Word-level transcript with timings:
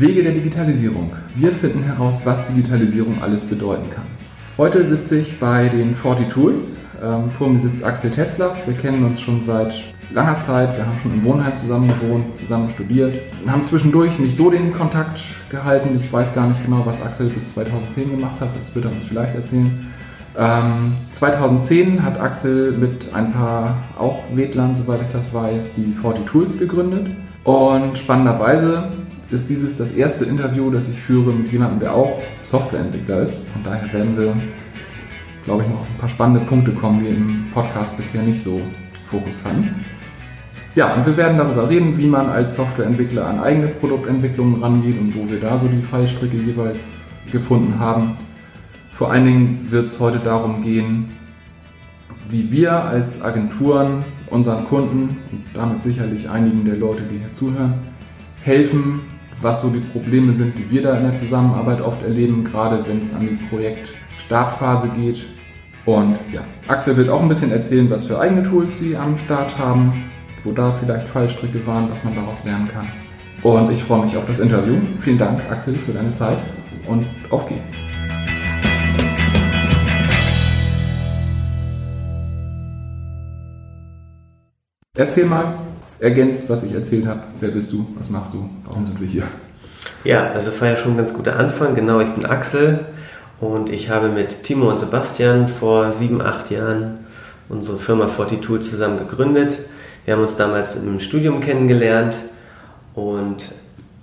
Wege 0.00 0.22
der 0.22 0.32
Digitalisierung. 0.32 1.12
Wir 1.34 1.52
finden 1.52 1.82
heraus, 1.82 2.22
was 2.24 2.46
Digitalisierung 2.46 3.16
alles 3.22 3.44
bedeuten 3.44 3.90
kann. 3.90 4.06
Heute 4.56 4.84
sitze 4.86 5.18
ich 5.18 5.38
bei 5.38 5.68
den 5.68 5.94
40 5.94 6.28
Tools. 6.28 6.72
Ähm, 7.02 7.28
vor 7.28 7.50
mir 7.50 7.60
sitzt 7.60 7.84
Axel 7.84 8.10
Tetzlaff. 8.10 8.66
Wir 8.66 8.74
kennen 8.74 9.04
uns 9.04 9.20
schon 9.20 9.42
seit 9.42 9.74
langer 10.10 10.38
Zeit. 10.38 10.74
Wir 10.76 10.86
haben 10.86 10.98
schon 10.98 11.12
im 11.12 11.22
Wohnheim 11.24 11.56
zusammen 11.58 11.88
gewohnt, 11.88 12.34
zusammen 12.34 12.70
studiert. 12.70 13.18
Wir 13.44 13.52
haben 13.52 13.62
zwischendurch 13.62 14.18
nicht 14.18 14.36
so 14.36 14.50
den 14.50 14.72
Kontakt 14.72 15.20
gehalten. 15.50 15.94
Ich 15.96 16.10
weiß 16.10 16.34
gar 16.34 16.48
nicht 16.48 16.64
genau, 16.64 16.82
was 16.86 17.02
Axel 17.02 17.28
bis 17.28 17.48
2010 17.48 18.10
gemacht 18.10 18.40
hat. 18.40 18.56
Das 18.56 18.74
wird 18.74 18.86
er 18.86 18.92
uns 18.92 19.04
vielleicht 19.04 19.34
erzählen. 19.34 19.86
Ähm, 20.38 20.94
2010 21.12 22.02
hat 22.02 22.18
Axel 22.18 22.72
mit 22.72 23.12
ein 23.12 23.32
paar 23.32 23.76
auch 23.98 24.24
Wedlern, 24.34 24.74
soweit 24.74 25.02
ich 25.02 25.08
das 25.08 25.34
weiß, 25.34 25.72
die 25.76 25.92
40 25.92 26.24
Tools 26.24 26.58
gegründet. 26.58 27.08
Und 27.44 27.98
spannenderweise 27.98 28.84
ist 29.30 29.48
dieses 29.48 29.76
das 29.76 29.92
erste 29.92 30.24
Interview, 30.24 30.70
das 30.70 30.88
ich 30.88 30.98
führe 30.98 31.32
mit 31.32 31.50
jemandem, 31.52 31.80
der 31.80 31.94
auch 31.94 32.20
Softwareentwickler 32.44 33.22
ist. 33.22 33.42
Von 33.52 33.62
daher 33.62 33.92
werden 33.92 34.16
wir, 34.16 34.34
glaube 35.44 35.62
ich, 35.62 35.68
noch 35.68 35.80
auf 35.80 35.88
ein 35.88 35.98
paar 35.98 36.08
spannende 36.08 36.40
Punkte 36.40 36.72
kommen, 36.72 37.00
die 37.00 37.08
im 37.08 37.46
Podcast 37.52 37.96
bisher 37.96 38.22
nicht 38.22 38.42
so 38.42 38.60
Fokus 39.08 39.42
hatten. 39.44 39.84
Ja, 40.74 40.94
und 40.94 41.04
wir 41.04 41.16
werden 41.16 41.36
darüber 41.36 41.68
reden, 41.68 41.98
wie 41.98 42.06
man 42.06 42.28
als 42.28 42.54
Softwareentwickler 42.54 43.26
an 43.26 43.40
eigene 43.40 43.68
Produktentwicklungen 43.68 44.62
rangeht 44.62 45.00
und 45.00 45.16
wo 45.16 45.28
wir 45.28 45.40
da 45.40 45.58
so 45.58 45.66
die 45.66 45.82
Fallstricke 45.82 46.36
jeweils 46.36 46.84
gefunden 47.32 47.78
haben. 47.78 48.16
Vor 48.92 49.10
allen 49.10 49.24
Dingen 49.24 49.66
wird 49.70 49.86
es 49.86 49.98
heute 49.98 50.18
darum 50.18 50.62
gehen, 50.62 51.08
wie 52.28 52.52
wir 52.52 52.72
als 52.72 53.20
Agenturen 53.20 54.04
unseren 54.28 54.64
Kunden 54.64 55.16
und 55.32 55.42
damit 55.54 55.82
sicherlich 55.82 56.28
einigen 56.28 56.64
der 56.64 56.76
Leute, 56.76 57.02
die 57.02 57.18
hier 57.18 57.32
zuhören, 57.32 57.74
helfen, 58.42 59.00
was 59.42 59.62
so 59.62 59.70
die 59.70 59.80
Probleme 59.80 60.32
sind, 60.32 60.56
die 60.58 60.70
wir 60.70 60.82
da 60.82 60.96
in 60.96 61.04
der 61.04 61.14
Zusammenarbeit 61.14 61.80
oft 61.80 62.02
erleben, 62.02 62.44
gerade 62.44 62.84
wenn 62.86 63.00
es 63.00 63.14
an 63.14 63.20
die 63.20 63.38
Projektstartphase 63.48 64.90
geht. 64.90 65.24
Und 65.86 66.18
ja, 66.32 66.42
Axel 66.68 66.96
wird 66.96 67.08
auch 67.08 67.22
ein 67.22 67.28
bisschen 67.28 67.50
erzählen, 67.50 67.88
was 67.90 68.04
für 68.04 68.20
eigene 68.20 68.42
Tools 68.42 68.78
sie 68.78 68.96
am 68.96 69.16
Start 69.16 69.56
haben, 69.58 70.10
wo 70.44 70.52
da 70.52 70.72
vielleicht 70.72 71.06
Fallstricke 71.08 71.66
waren, 71.66 71.90
was 71.90 72.04
man 72.04 72.14
daraus 72.14 72.44
lernen 72.44 72.68
kann. 72.68 72.86
Und 73.42 73.70
ich 73.70 73.82
freue 73.82 74.02
mich 74.02 74.16
auf 74.16 74.26
das 74.26 74.38
Interview. 74.38 74.76
Vielen 75.00 75.18
Dank, 75.18 75.40
Axel, 75.50 75.74
für 75.74 75.92
deine 75.92 76.12
Zeit 76.12 76.38
und 76.86 77.06
auf 77.30 77.48
geht's. 77.48 77.70
Erzähl 84.94 85.24
mal, 85.24 85.46
ergänzt, 86.00 86.48
was 86.48 86.62
ich 86.62 86.74
erzählt 86.74 87.06
habe. 87.06 87.20
Wer 87.40 87.50
bist 87.50 87.72
du? 87.72 87.86
Was 87.96 88.10
machst 88.10 88.32
du? 88.32 88.48
Warum 88.64 88.86
sind 88.86 89.00
wir 89.00 89.06
hier? 89.06 89.24
Ja, 90.04 90.30
also 90.32 90.50
war 90.60 90.68
ja 90.68 90.76
schon 90.76 90.92
ein 90.92 90.96
ganz 90.96 91.12
guter 91.12 91.36
Anfang. 91.36 91.74
Genau, 91.74 92.00
ich 92.00 92.08
bin 92.08 92.24
Axel 92.24 92.86
und 93.40 93.70
ich 93.70 93.90
habe 93.90 94.08
mit 94.08 94.42
Timo 94.42 94.70
und 94.70 94.78
Sebastian 94.78 95.48
vor 95.48 95.92
sieben, 95.92 96.20
acht 96.20 96.50
Jahren 96.50 97.00
unsere 97.48 97.78
Firma 97.78 98.08
Fortitude 98.08 98.62
zusammen 98.62 98.98
gegründet. 98.98 99.58
Wir 100.04 100.14
haben 100.14 100.22
uns 100.22 100.36
damals 100.36 100.76
im 100.76 101.00
Studium 101.00 101.40
kennengelernt 101.40 102.16
und 102.94 103.52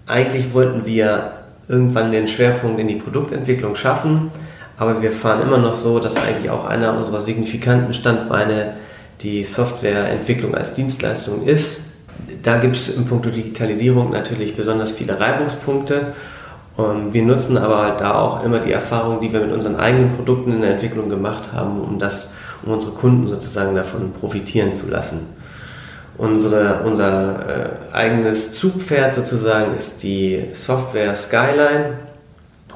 eigentlich 0.06 0.54
wollten 0.54 0.86
wir 0.86 1.32
irgendwann 1.68 2.12
den 2.12 2.28
Schwerpunkt 2.28 2.80
in 2.80 2.88
die 2.88 2.96
Produktentwicklung 2.96 3.76
schaffen, 3.76 4.32
aber 4.78 5.02
wir 5.02 5.12
fahren 5.12 5.42
immer 5.42 5.58
noch 5.58 5.78
so, 5.78 6.00
dass 6.00 6.16
eigentlich 6.16 6.50
auch 6.50 6.66
einer 6.66 6.98
unserer 6.98 7.20
signifikanten 7.22 7.94
Standbeine 7.94 8.76
die 9.22 9.44
Softwareentwicklung 9.44 10.54
als 10.54 10.76
Dienstleistung 10.76 11.46
ist. 11.46 11.87
Da 12.44 12.58
gibt 12.58 12.76
es 12.76 12.96
im 12.96 13.06
Punkt 13.06 13.26
Digitalisierung 13.26 14.12
natürlich 14.12 14.56
besonders 14.56 14.92
viele 14.92 15.20
Reibungspunkte. 15.20 16.14
Und 16.78 17.14
wir 17.14 17.24
nutzen 17.24 17.58
aber 17.58 17.80
halt 17.80 18.02
da 18.02 18.20
auch 18.20 18.44
immer 18.44 18.60
die 18.60 18.72
Erfahrung, 18.72 19.20
die 19.20 19.34
wir 19.34 19.40
mit 19.40 19.52
unseren 19.52 19.78
eigenen 19.78 20.16
Produkten 20.16 20.54
in 20.54 20.62
der 20.62 20.74
Entwicklung 20.74 21.10
gemacht 21.10 21.52
haben, 21.52 21.82
um 21.82 21.98
das, 21.98 22.34
um 22.64 22.74
unsere 22.74 22.92
Kunden 22.92 23.28
sozusagen 23.28 23.76
davon 23.76 24.14
profitieren 24.14 24.74
zu 24.74 24.88
lassen. 24.88 25.38
Unsere, 26.18 26.82
unser 26.84 27.48
äh, 27.48 27.70
eigenes 27.94 28.54
Zugpferd 28.54 29.14
sozusagen 29.14 29.76
ist 29.76 30.04
die 30.04 30.46
Software 30.54 31.16
Skyline. 31.16 32.00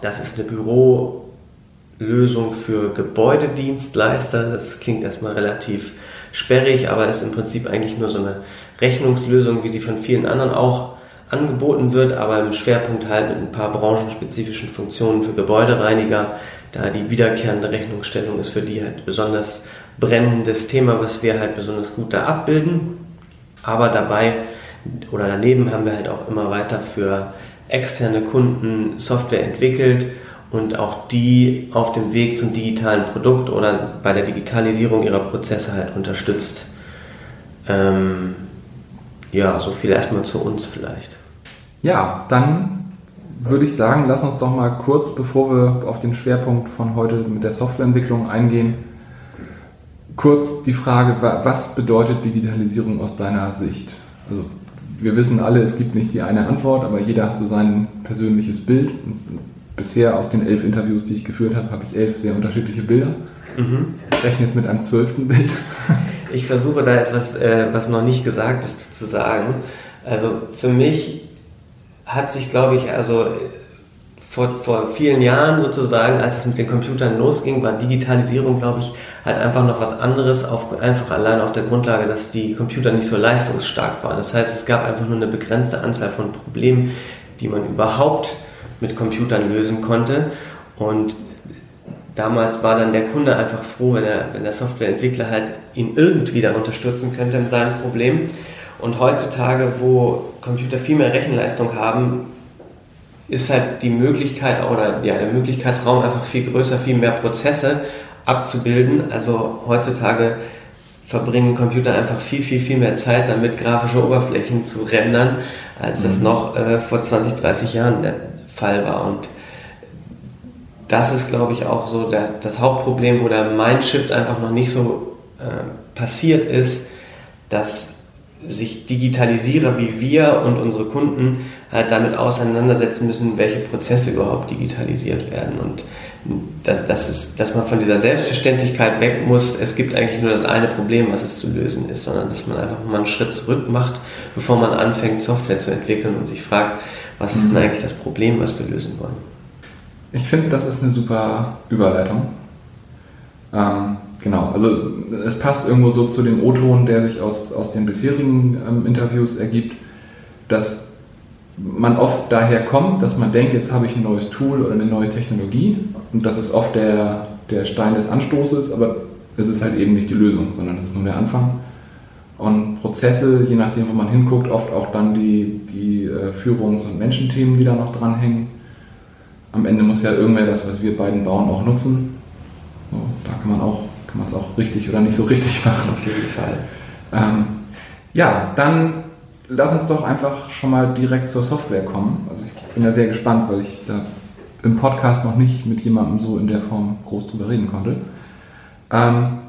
Das 0.01 0.19
ist 0.19 0.39
eine 0.39 0.49
Bürolösung 0.49 2.53
für 2.53 2.93
Gebäudedienstleister. 2.93 4.51
Das 4.51 4.79
klingt 4.79 5.03
erstmal 5.03 5.33
relativ 5.33 5.93
sperrig, 6.31 6.89
aber 6.89 7.07
ist 7.07 7.23
im 7.23 7.31
Prinzip 7.31 7.67
eigentlich 7.67 7.97
nur 7.97 8.09
so 8.09 8.19
eine 8.19 8.37
Rechnungslösung, 8.81 9.63
wie 9.63 9.69
sie 9.69 9.79
von 9.79 9.99
vielen 9.99 10.25
anderen 10.25 10.51
auch 10.51 10.97
angeboten 11.29 11.93
wird, 11.93 12.13
aber 12.13 12.41
im 12.41 12.51
Schwerpunkt 12.51 13.07
halt 13.07 13.29
mit 13.29 13.37
ein 13.37 13.51
paar 13.51 13.71
branchenspezifischen 13.71 14.69
Funktionen 14.69 15.23
für 15.23 15.31
Gebäudereiniger, 15.31 16.39
da 16.73 16.89
die 16.89 17.09
wiederkehrende 17.09 17.71
Rechnungsstellung 17.71 18.39
ist 18.39 18.49
für 18.49 18.61
die 18.61 18.81
halt 18.81 19.05
besonders 19.05 19.65
brennendes 19.99 20.67
Thema, 20.67 20.99
was 20.99 21.23
wir 21.23 21.39
halt 21.39 21.55
besonders 21.55 21.95
gut 21.95 22.13
da 22.13 22.25
abbilden. 22.25 22.97
Aber 23.63 23.89
dabei 23.89 24.33
oder 25.11 25.27
daneben 25.27 25.71
haben 25.71 25.85
wir 25.85 25.95
halt 25.95 26.09
auch 26.09 26.27
immer 26.27 26.49
weiter 26.49 26.79
für 26.79 27.33
externe 27.67 28.21
Kunden 28.21 28.99
Software 28.99 29.43
entwickelt 29.43 30.07
und 30.51 30.77
auch 30.77 31.07
die 31.07 31.69
auf 31.71 31.93
dem 31.93 32.13
Weg 32.13 32.37
zum 32.37 32.53
digitalen 32.53 33.05
Produkt 33.05 33.49
oder 33.49 33.93
bei 34.03 34.11
der 34.11 34.23
Digitalisierung 34.23 35.03
ihrer 35.03 35.19
Prozesse 35.19 35.73
halt 35.73 35.95
unterstützt. 35.95 36.65
Ähm, 37.69 38.35
ja, 39.31 39.59
so 39.59 39.71
viel 39.71 39.91
erstmal 39.91 40.23
zu 40.23 40.43
uns 40.43 40.65
vielleicht. 40.65 41.09
Ja, 41.81 42.25
dann 42.29 42.81
würde 43.43 43.65
ich 43.65 43.75
sagen, 43.75 44.05
lass 44.07 44.23
uns 44.23 44.37
doch 44.37 44.55
mal 44.55 44.69
kurz, 44.69 45.15
bevor 45.15 45.51
wir 45.51 45.87
auf 45.87 45.99
den 45.99 46.13
Schwerpunkt 46.13 46.69
von 46.69 46.95
heute 46.95 47.15
mit 47.15 47.43
der 47.43 47.53
Softwareentwicklung 47.53 48.29
eingehen, 48.29 48.75
kurz 50.15 50.61
die 50.63 50.73
Frage, 50.73 51.15
was 51.21 51.73
bedeutet 51.73 52.23
Digitalisierung 52.23 53.01
aus 53.01 53.15
deiner 53.15 53.53
Sicht? 53.55 53.93
Also 54.29 54.45
wir 54.99 55.15
wissen 55.15 55.39
alle, 55.39 55.63
es 55.63 55.77
gibt 55.77 55.95
nicht 55.95 56.13
die 56.13 56.21
eine 56.21 56.47
Antwort, 56.47 56.85
aber 56.85 56.99
jeder 56.99 57.23
hat 57.29 57.37
so 57.37 57.45
sein 57.45 57.87
persönliches 58.03 58.63
Bild 58.63 58.91
bisher 59.75 60.17
aus 60.17 60.29
den 60.29 60.45
elf 60.45 60.63
Interviews, 60.63 61.05
die 61.05 61.15
ich 61.15 61.25
geführt 61.25 61.55
habe, 61.55 61.71
habe 61.71 61.83
ich 61.89 61.97
elf 61.97 62.19
sehr 62.19 62.35
unterschiedliche 62.35 62.83
Bilder. 62.83 63.07
Mhm. 63.57 63.95
Ich 64.11 64.23
rechne 64.23 64.45
jetzt 64.45 64.55
mit 64.55 64.67
einem 64.67 64.83
zwölften 64.83 65.27
Bild. 65.27 65.49
Ich 66.33 66.45
versuche 66.47 66.83
da 66.83 66.95
etwas, 66.95 67.35
äh, 67.35 67.67
was 67.71 67.89
noch 67.89 68.01
nicht 68.01 68.23
gesagt 68.23 68.63
ist, 68.63 68.97
zu 68.97 69.05
sagen. 69.05 69.55
Also 70.05 70.41
für 70.55 70.69
mich 70.69 71.21
hat 72.05 72.31
sich, 72.31 72.51
glaube 72.51 72.75
ich, 72.75 72.91
also 72.91 73.27
vor, 74.29 74.49
vor 74.49 74.87
vielen 74.93 75.21
Jahren 75.21 75.61
sozusagen, 75.61 76.21
als 76.21 76.39
es 76.39 76.45
mit 76.45 76.57
den 76.57 76.67
Computern 76.67 77.17
losging, 77.17 77.61
war 77.61 77.73
Digitalisierung, 77.73 78.59
glaube 78.59 78.79
ich, 78.79 78.93
halt 79.25 79.37
einfach 79.37 79.65
noch 79.65 79.79
was 79.81 79.99
anderes, 79.99 80.45
auf, 80.45 80.81
einfach 80.81 81.11
allein 81.11 81.41
auf 81.41 81.51
der 81.51 81.63
Grundlage, 81.63 82.07
dass 82.07 82.31
die 82.31 82.55
Computer 82.55 82.91
nicht 82.91 83.07
so 83.07 83.17
leistungsstark 83.17 84.03
waren. 84.03 84.17
Das 84.17 84.33
heißt, 84.33 84.55
es 84.55 84.65
gab 84.65 84.85
einfach 84.85 85.05
nur 85.05 85.17
eine 85.17 85.27
begrenzte 85.27 85.81
Anzahl 85.81 86.09
von 86.09 86.31
Problemen, 86.31 86.91
die 87.39 87.47
man 87.49 87.67
überhaupt 87.67 88.35
mit 88.79 88.95
Computern 88.95 89.53
lösen 89.53 89.81
konnte. 89.81 90.31
Und 90.77 91.13
damals 92.21 92.61
war 92.61 92.77
dann 92.77 92.91
der 92.91 93.07
Kunde 93.07 93.35
einfach 93.35 93.63
froh, 93.63 93.93
wenn, 93.93 94.03
er, 94.03 94.25
wenn 94.33 94.43
der 94.43 94.53
Softwareentwickler 94.53 95.27
halt 95.29 95.53
ihn 95.73 95.93
irgendwie 95.95 96.41
da 96.41 96.51
unterstützen 96.51 97.15
könnte 97.17 97.37
in 97.37 97.49
seinem 97.49 97.73
Problem. 97.81 98.29
Und 98.77 98.99
heutzutage, 98.99 99.73
wo 99.79 100.25
Computer 100.39 100.77
viel 100.77 100.97
mehr 100.97 101.13
Rechenleistung 101.13 101.75
haben, 101.75 102.27
ist 103.27 103.49
halt 103.49 103.81
die 103.81 103.89
Möglichkeit 103.89 104.69
oder 104.69 105.03
ja, 105.03 105.17
der 105.17 105.31
Möglichkeitsraum 105.31 106.03
einfach 106.03 106.25
viel 106.25 106.51
größer, 106.51 106.77
viel 106.77 106.95
mehr 106.95 107.11
Prozesse 107.11 107.81
abzubilden. 108.25 109.11
Also 109.11 109.63
heutzutage 109.65 110.35
verbringen 111.07 111.55
Computer 111.55 111.95
einfach 111.95 112.21
viel, 112.21 112.43
viel, 112.43 112.59
viel 112.59 112.77
mehr 112.77 112.95
Zeit 112.95 113.29
damit, 113.29 113.57
grafische 113.57 114.05
Oberflächen 114.05 114.63
zu 114.63 114.83
rendern, 114.83 115.37
als 115.81 115.99
mhm. 115.99 116.03
das 116.03 116.19
noch 116.21 116.55
äh, 116.55 116.79
vor 116.79 117.01
20, 117.01 117.39
30 117.41 117.73
Jahren 117.73 118.03
der, 118.03 118.13
Fall 118.53 118.85
war. 118.85 119.07
Und 119.07 119.27
das 120.91 121.13
ist, 121.13 121.29
glaube 121.29 121.53
ich, 121.53 121.65
auch 121.65 121.87
so 121.87 122.09
der, 122.09 122.29
das 122.41 122.59
Hauptproblem, 122.59 123.23
wo 123.23 123.29
der 123.29 123.45
Mindshift 123.51 124.11
einfach 124.11 124.39
noch 124.39 124.51
nicht 124.51 124.71
so 124.71 125.17
äh, 125.39 125.43
passiert 125.95 126.49
ist, 126.49 126.87
dass 127.49 128.01
sich 128.47 128.85
Digitalisierer 128.87 129.77
wie 129.77 130.01
wir 130.01 130.41
und 130.45 130.57
unsere 130.57 130.85
Kunden 130.85 131.45
halt 131.71 131.91
damit 131.91 132.17
auseinandersetzen 132.17 133.07
müssen, 133.07 133.37
welche 133.37 133.59
Prozesse 133.59 134.11
überhaupt 134.11 134.49
digitalisiert 134.49 135.31
werden. 135.31 135.59
Und 135.59 135.83
das, 136.63 136.85
das 136.85 137.09
ist, 137.09 137.39
dass 137.39 137.55
man 137.55 137.65
von 137.65 137.79
dieser 137.79 137.97
Selbstverständlichkeit 137.97 138.99
weg 138.99 139.27
muss, 139.27 139.59
es 139.59 139.75
gibt 139.75 139.95
eigentlich 139.95 140.21
nur 140.21 140.31
das 140.31 140.45
eine 140.45 140.67
Problem, 140.67 141.11
was 141.11 141.23
es 141.23 141.39
zu 141.39 141.51
lösen 141.53 141.89
ist, 141.89 142.03
sondern 142.03 142.29
dass 142.29 142.47
man 142.47 142.57
einfach 142.57 142.83
mal 142.85 142.97
einen 142.97 143.07
Schritt 143.07 143.33
zurück 143.33 143.69
macht, 143.69 143.99
bevor 144.35 144.57
man 144.57 144.71
anfängt, 144.71 145.21
Software 145.21 145.59
zu 145.59 145.71
entwickeln 145.71 146.15
und 146.15 146.25
sich 146.25 146.41
fragt, 146.41 146.81
was 147.19 147.35
ist 147.35 147.45
denn 147.45 147.51
mhm. 147.51 147.57
eigentlich 147.57 147.83
das 147.83 147.93
Problem, 147.93 148.39
was 148.39 148.57
wir 148.59 148.67
lösen 148.67 148.93
wollen? 148.99 149.31
Ich 150.13 150.23
finde, 150.23 150.49
das 150.49 150.67
ist 150.67 150.83
eine 150.83 150.91
super 150.91 151.57
Überleitung. 151.69 152.23
Ähm, 153.53 153.97
genau, 154.21 154.51
also 154.53 154.69
es 155.25 155.39
passt 155.39 155.67
irgendwo 155.67 155.91
so 155.91 156.07
zu 156.07 156.21
dem 156.21 156.43
O-Ton, 156.43 156.85
der 156.85 157.03
sich 157.07 157.21
aus, 157.21 157.53
aus 157.53 157.71
den 157.71 157.85
bisherigen 157.85 158.57
ähm, 158.67 158.85
Interviews 158.85 159.37
ergibt, 159.37 159.75
dass 160.47 160.81
man 161.57 161.97
oft 161.97 162.31
daher 162.31 162.65
kommt, 162.65 163.03
dass 163.03 163.17
man 163.17 163.31
denkt, 163.31 163.53
jetzt 163.53 163.71
habe 163.71 163.85
ich 163.85 163.95
ein 163.95 164.03
neues 164.03 164.29
Tool 164.29 164.61
oder 164.61 164.73
eine 164.73 164.85
neue 164.85 165.09
Technologie 165.09 165.77
und 166.13 166.25
das 166.25 166.37
ist 166.37 166.53
oft 166.53 166.75
der, 166.75 167.27
der 167.49 167.65
Stein 167.65 167.93
des 167.93 168.09
Anstoßes, 168.09 168.73
aber 168.73 168.97
es 169.37 169.47
ist 169.47 169.61
halt 169.61 169.77
eben 169.77 169.93
nicht 169.93 170.09
die 170.09 170.15
Lösung, 170.15 170.47
sondern 170.55 170.77
es 170.77 170.85
ist 170.85 170.95
nur 170.95 171.03
der 171.03 171.17
Anfang. 171.17 171.59
Und 172.37 172.81
Prozesse, 172.81 173.45
je 173.47 173.55
nachdem, 173.55 173.87
wo 173.87 173.93
man 173.93 174.09
hinguckt, 174.09 174.49
oft 174.49 174.73
auch 174.73 174.91
dann 174.91 175.13
die, 175.13 175.61
die 175.71 176.05
äh, 176.05 176.31
Führungs- 176.31 176.85
und 176.85 176.97
Menschenthemen, 176.97 177.57
die 177.57 177.63
da 177.63 177.75
noch 177.75 177.95
dranhängen. 177.95 178.47
Am 179.51 179.65
Ende 179.65 179.83
muss 179.83 180.03
ja 180.03 180.13
irgendwer 180.13 180.45
das, 180.45 180.67
was 180.67 180.81
wir 180.81 180.95
beiden 180.95 181.23
bauen, 181.23 181.49
auch 181.49 181.65
nutzen. 181.65 182.17
So, 182.89 182.97
da 183.23 183.31
kann 183.41 183.51
man 183.51 183.61
auch 183.61 183.81
kann 184.11 184.19
man 184.19 184.27
es 184.27 184.33
auch 184.33 184.57
richtig 184.57 184.89
oder 184.89 184.99
nicht 184.99 185.15
so 185.15 185.23
richtig 185.23 185.65
machen. 185.65 185.89
Auf 185.89 186.05
jeden 186.05 186.27
Fall. 186.27 186.57
Ähm, 187.13 187.45
ja, 188.13 188.51
dann 188.55 189.05
lass 189.47 189.71
uns 189.73 189.87
doch 189.87 190.03
einfach 190.03 190.49
schon 190.49 190.71
mal 190.71 190.93
direkt 190.93 191.29
zur 191.29 191.43
Software 191.43 191.85
kommen. 191.85 192.27
Also 192.29 192.43
ich 192.45 192.73
bin 192.73 192.83
ja 192.83 192.91
sehr 192.91 193.07
gespannt, 193.07 193.49
weil 193.49 193.61
ich 193.61 193.83
da 193.85 194.01
im 194.63 194.75
Podcast 194.75 195.23
noch 195.25 195.35
nicht 195.35 195.65
mit 195.65 195.81
jemandem 195.81 196.19
so 196.19 196.37
in 196.37 196.47
der 196.47 196.59
Form 196.59 196.97
groß 197.05 197.27
drüber 197.27 197.49
reden 197.49 197.69
konnte. 197.69 197.95
Ähm, 198.91 199.39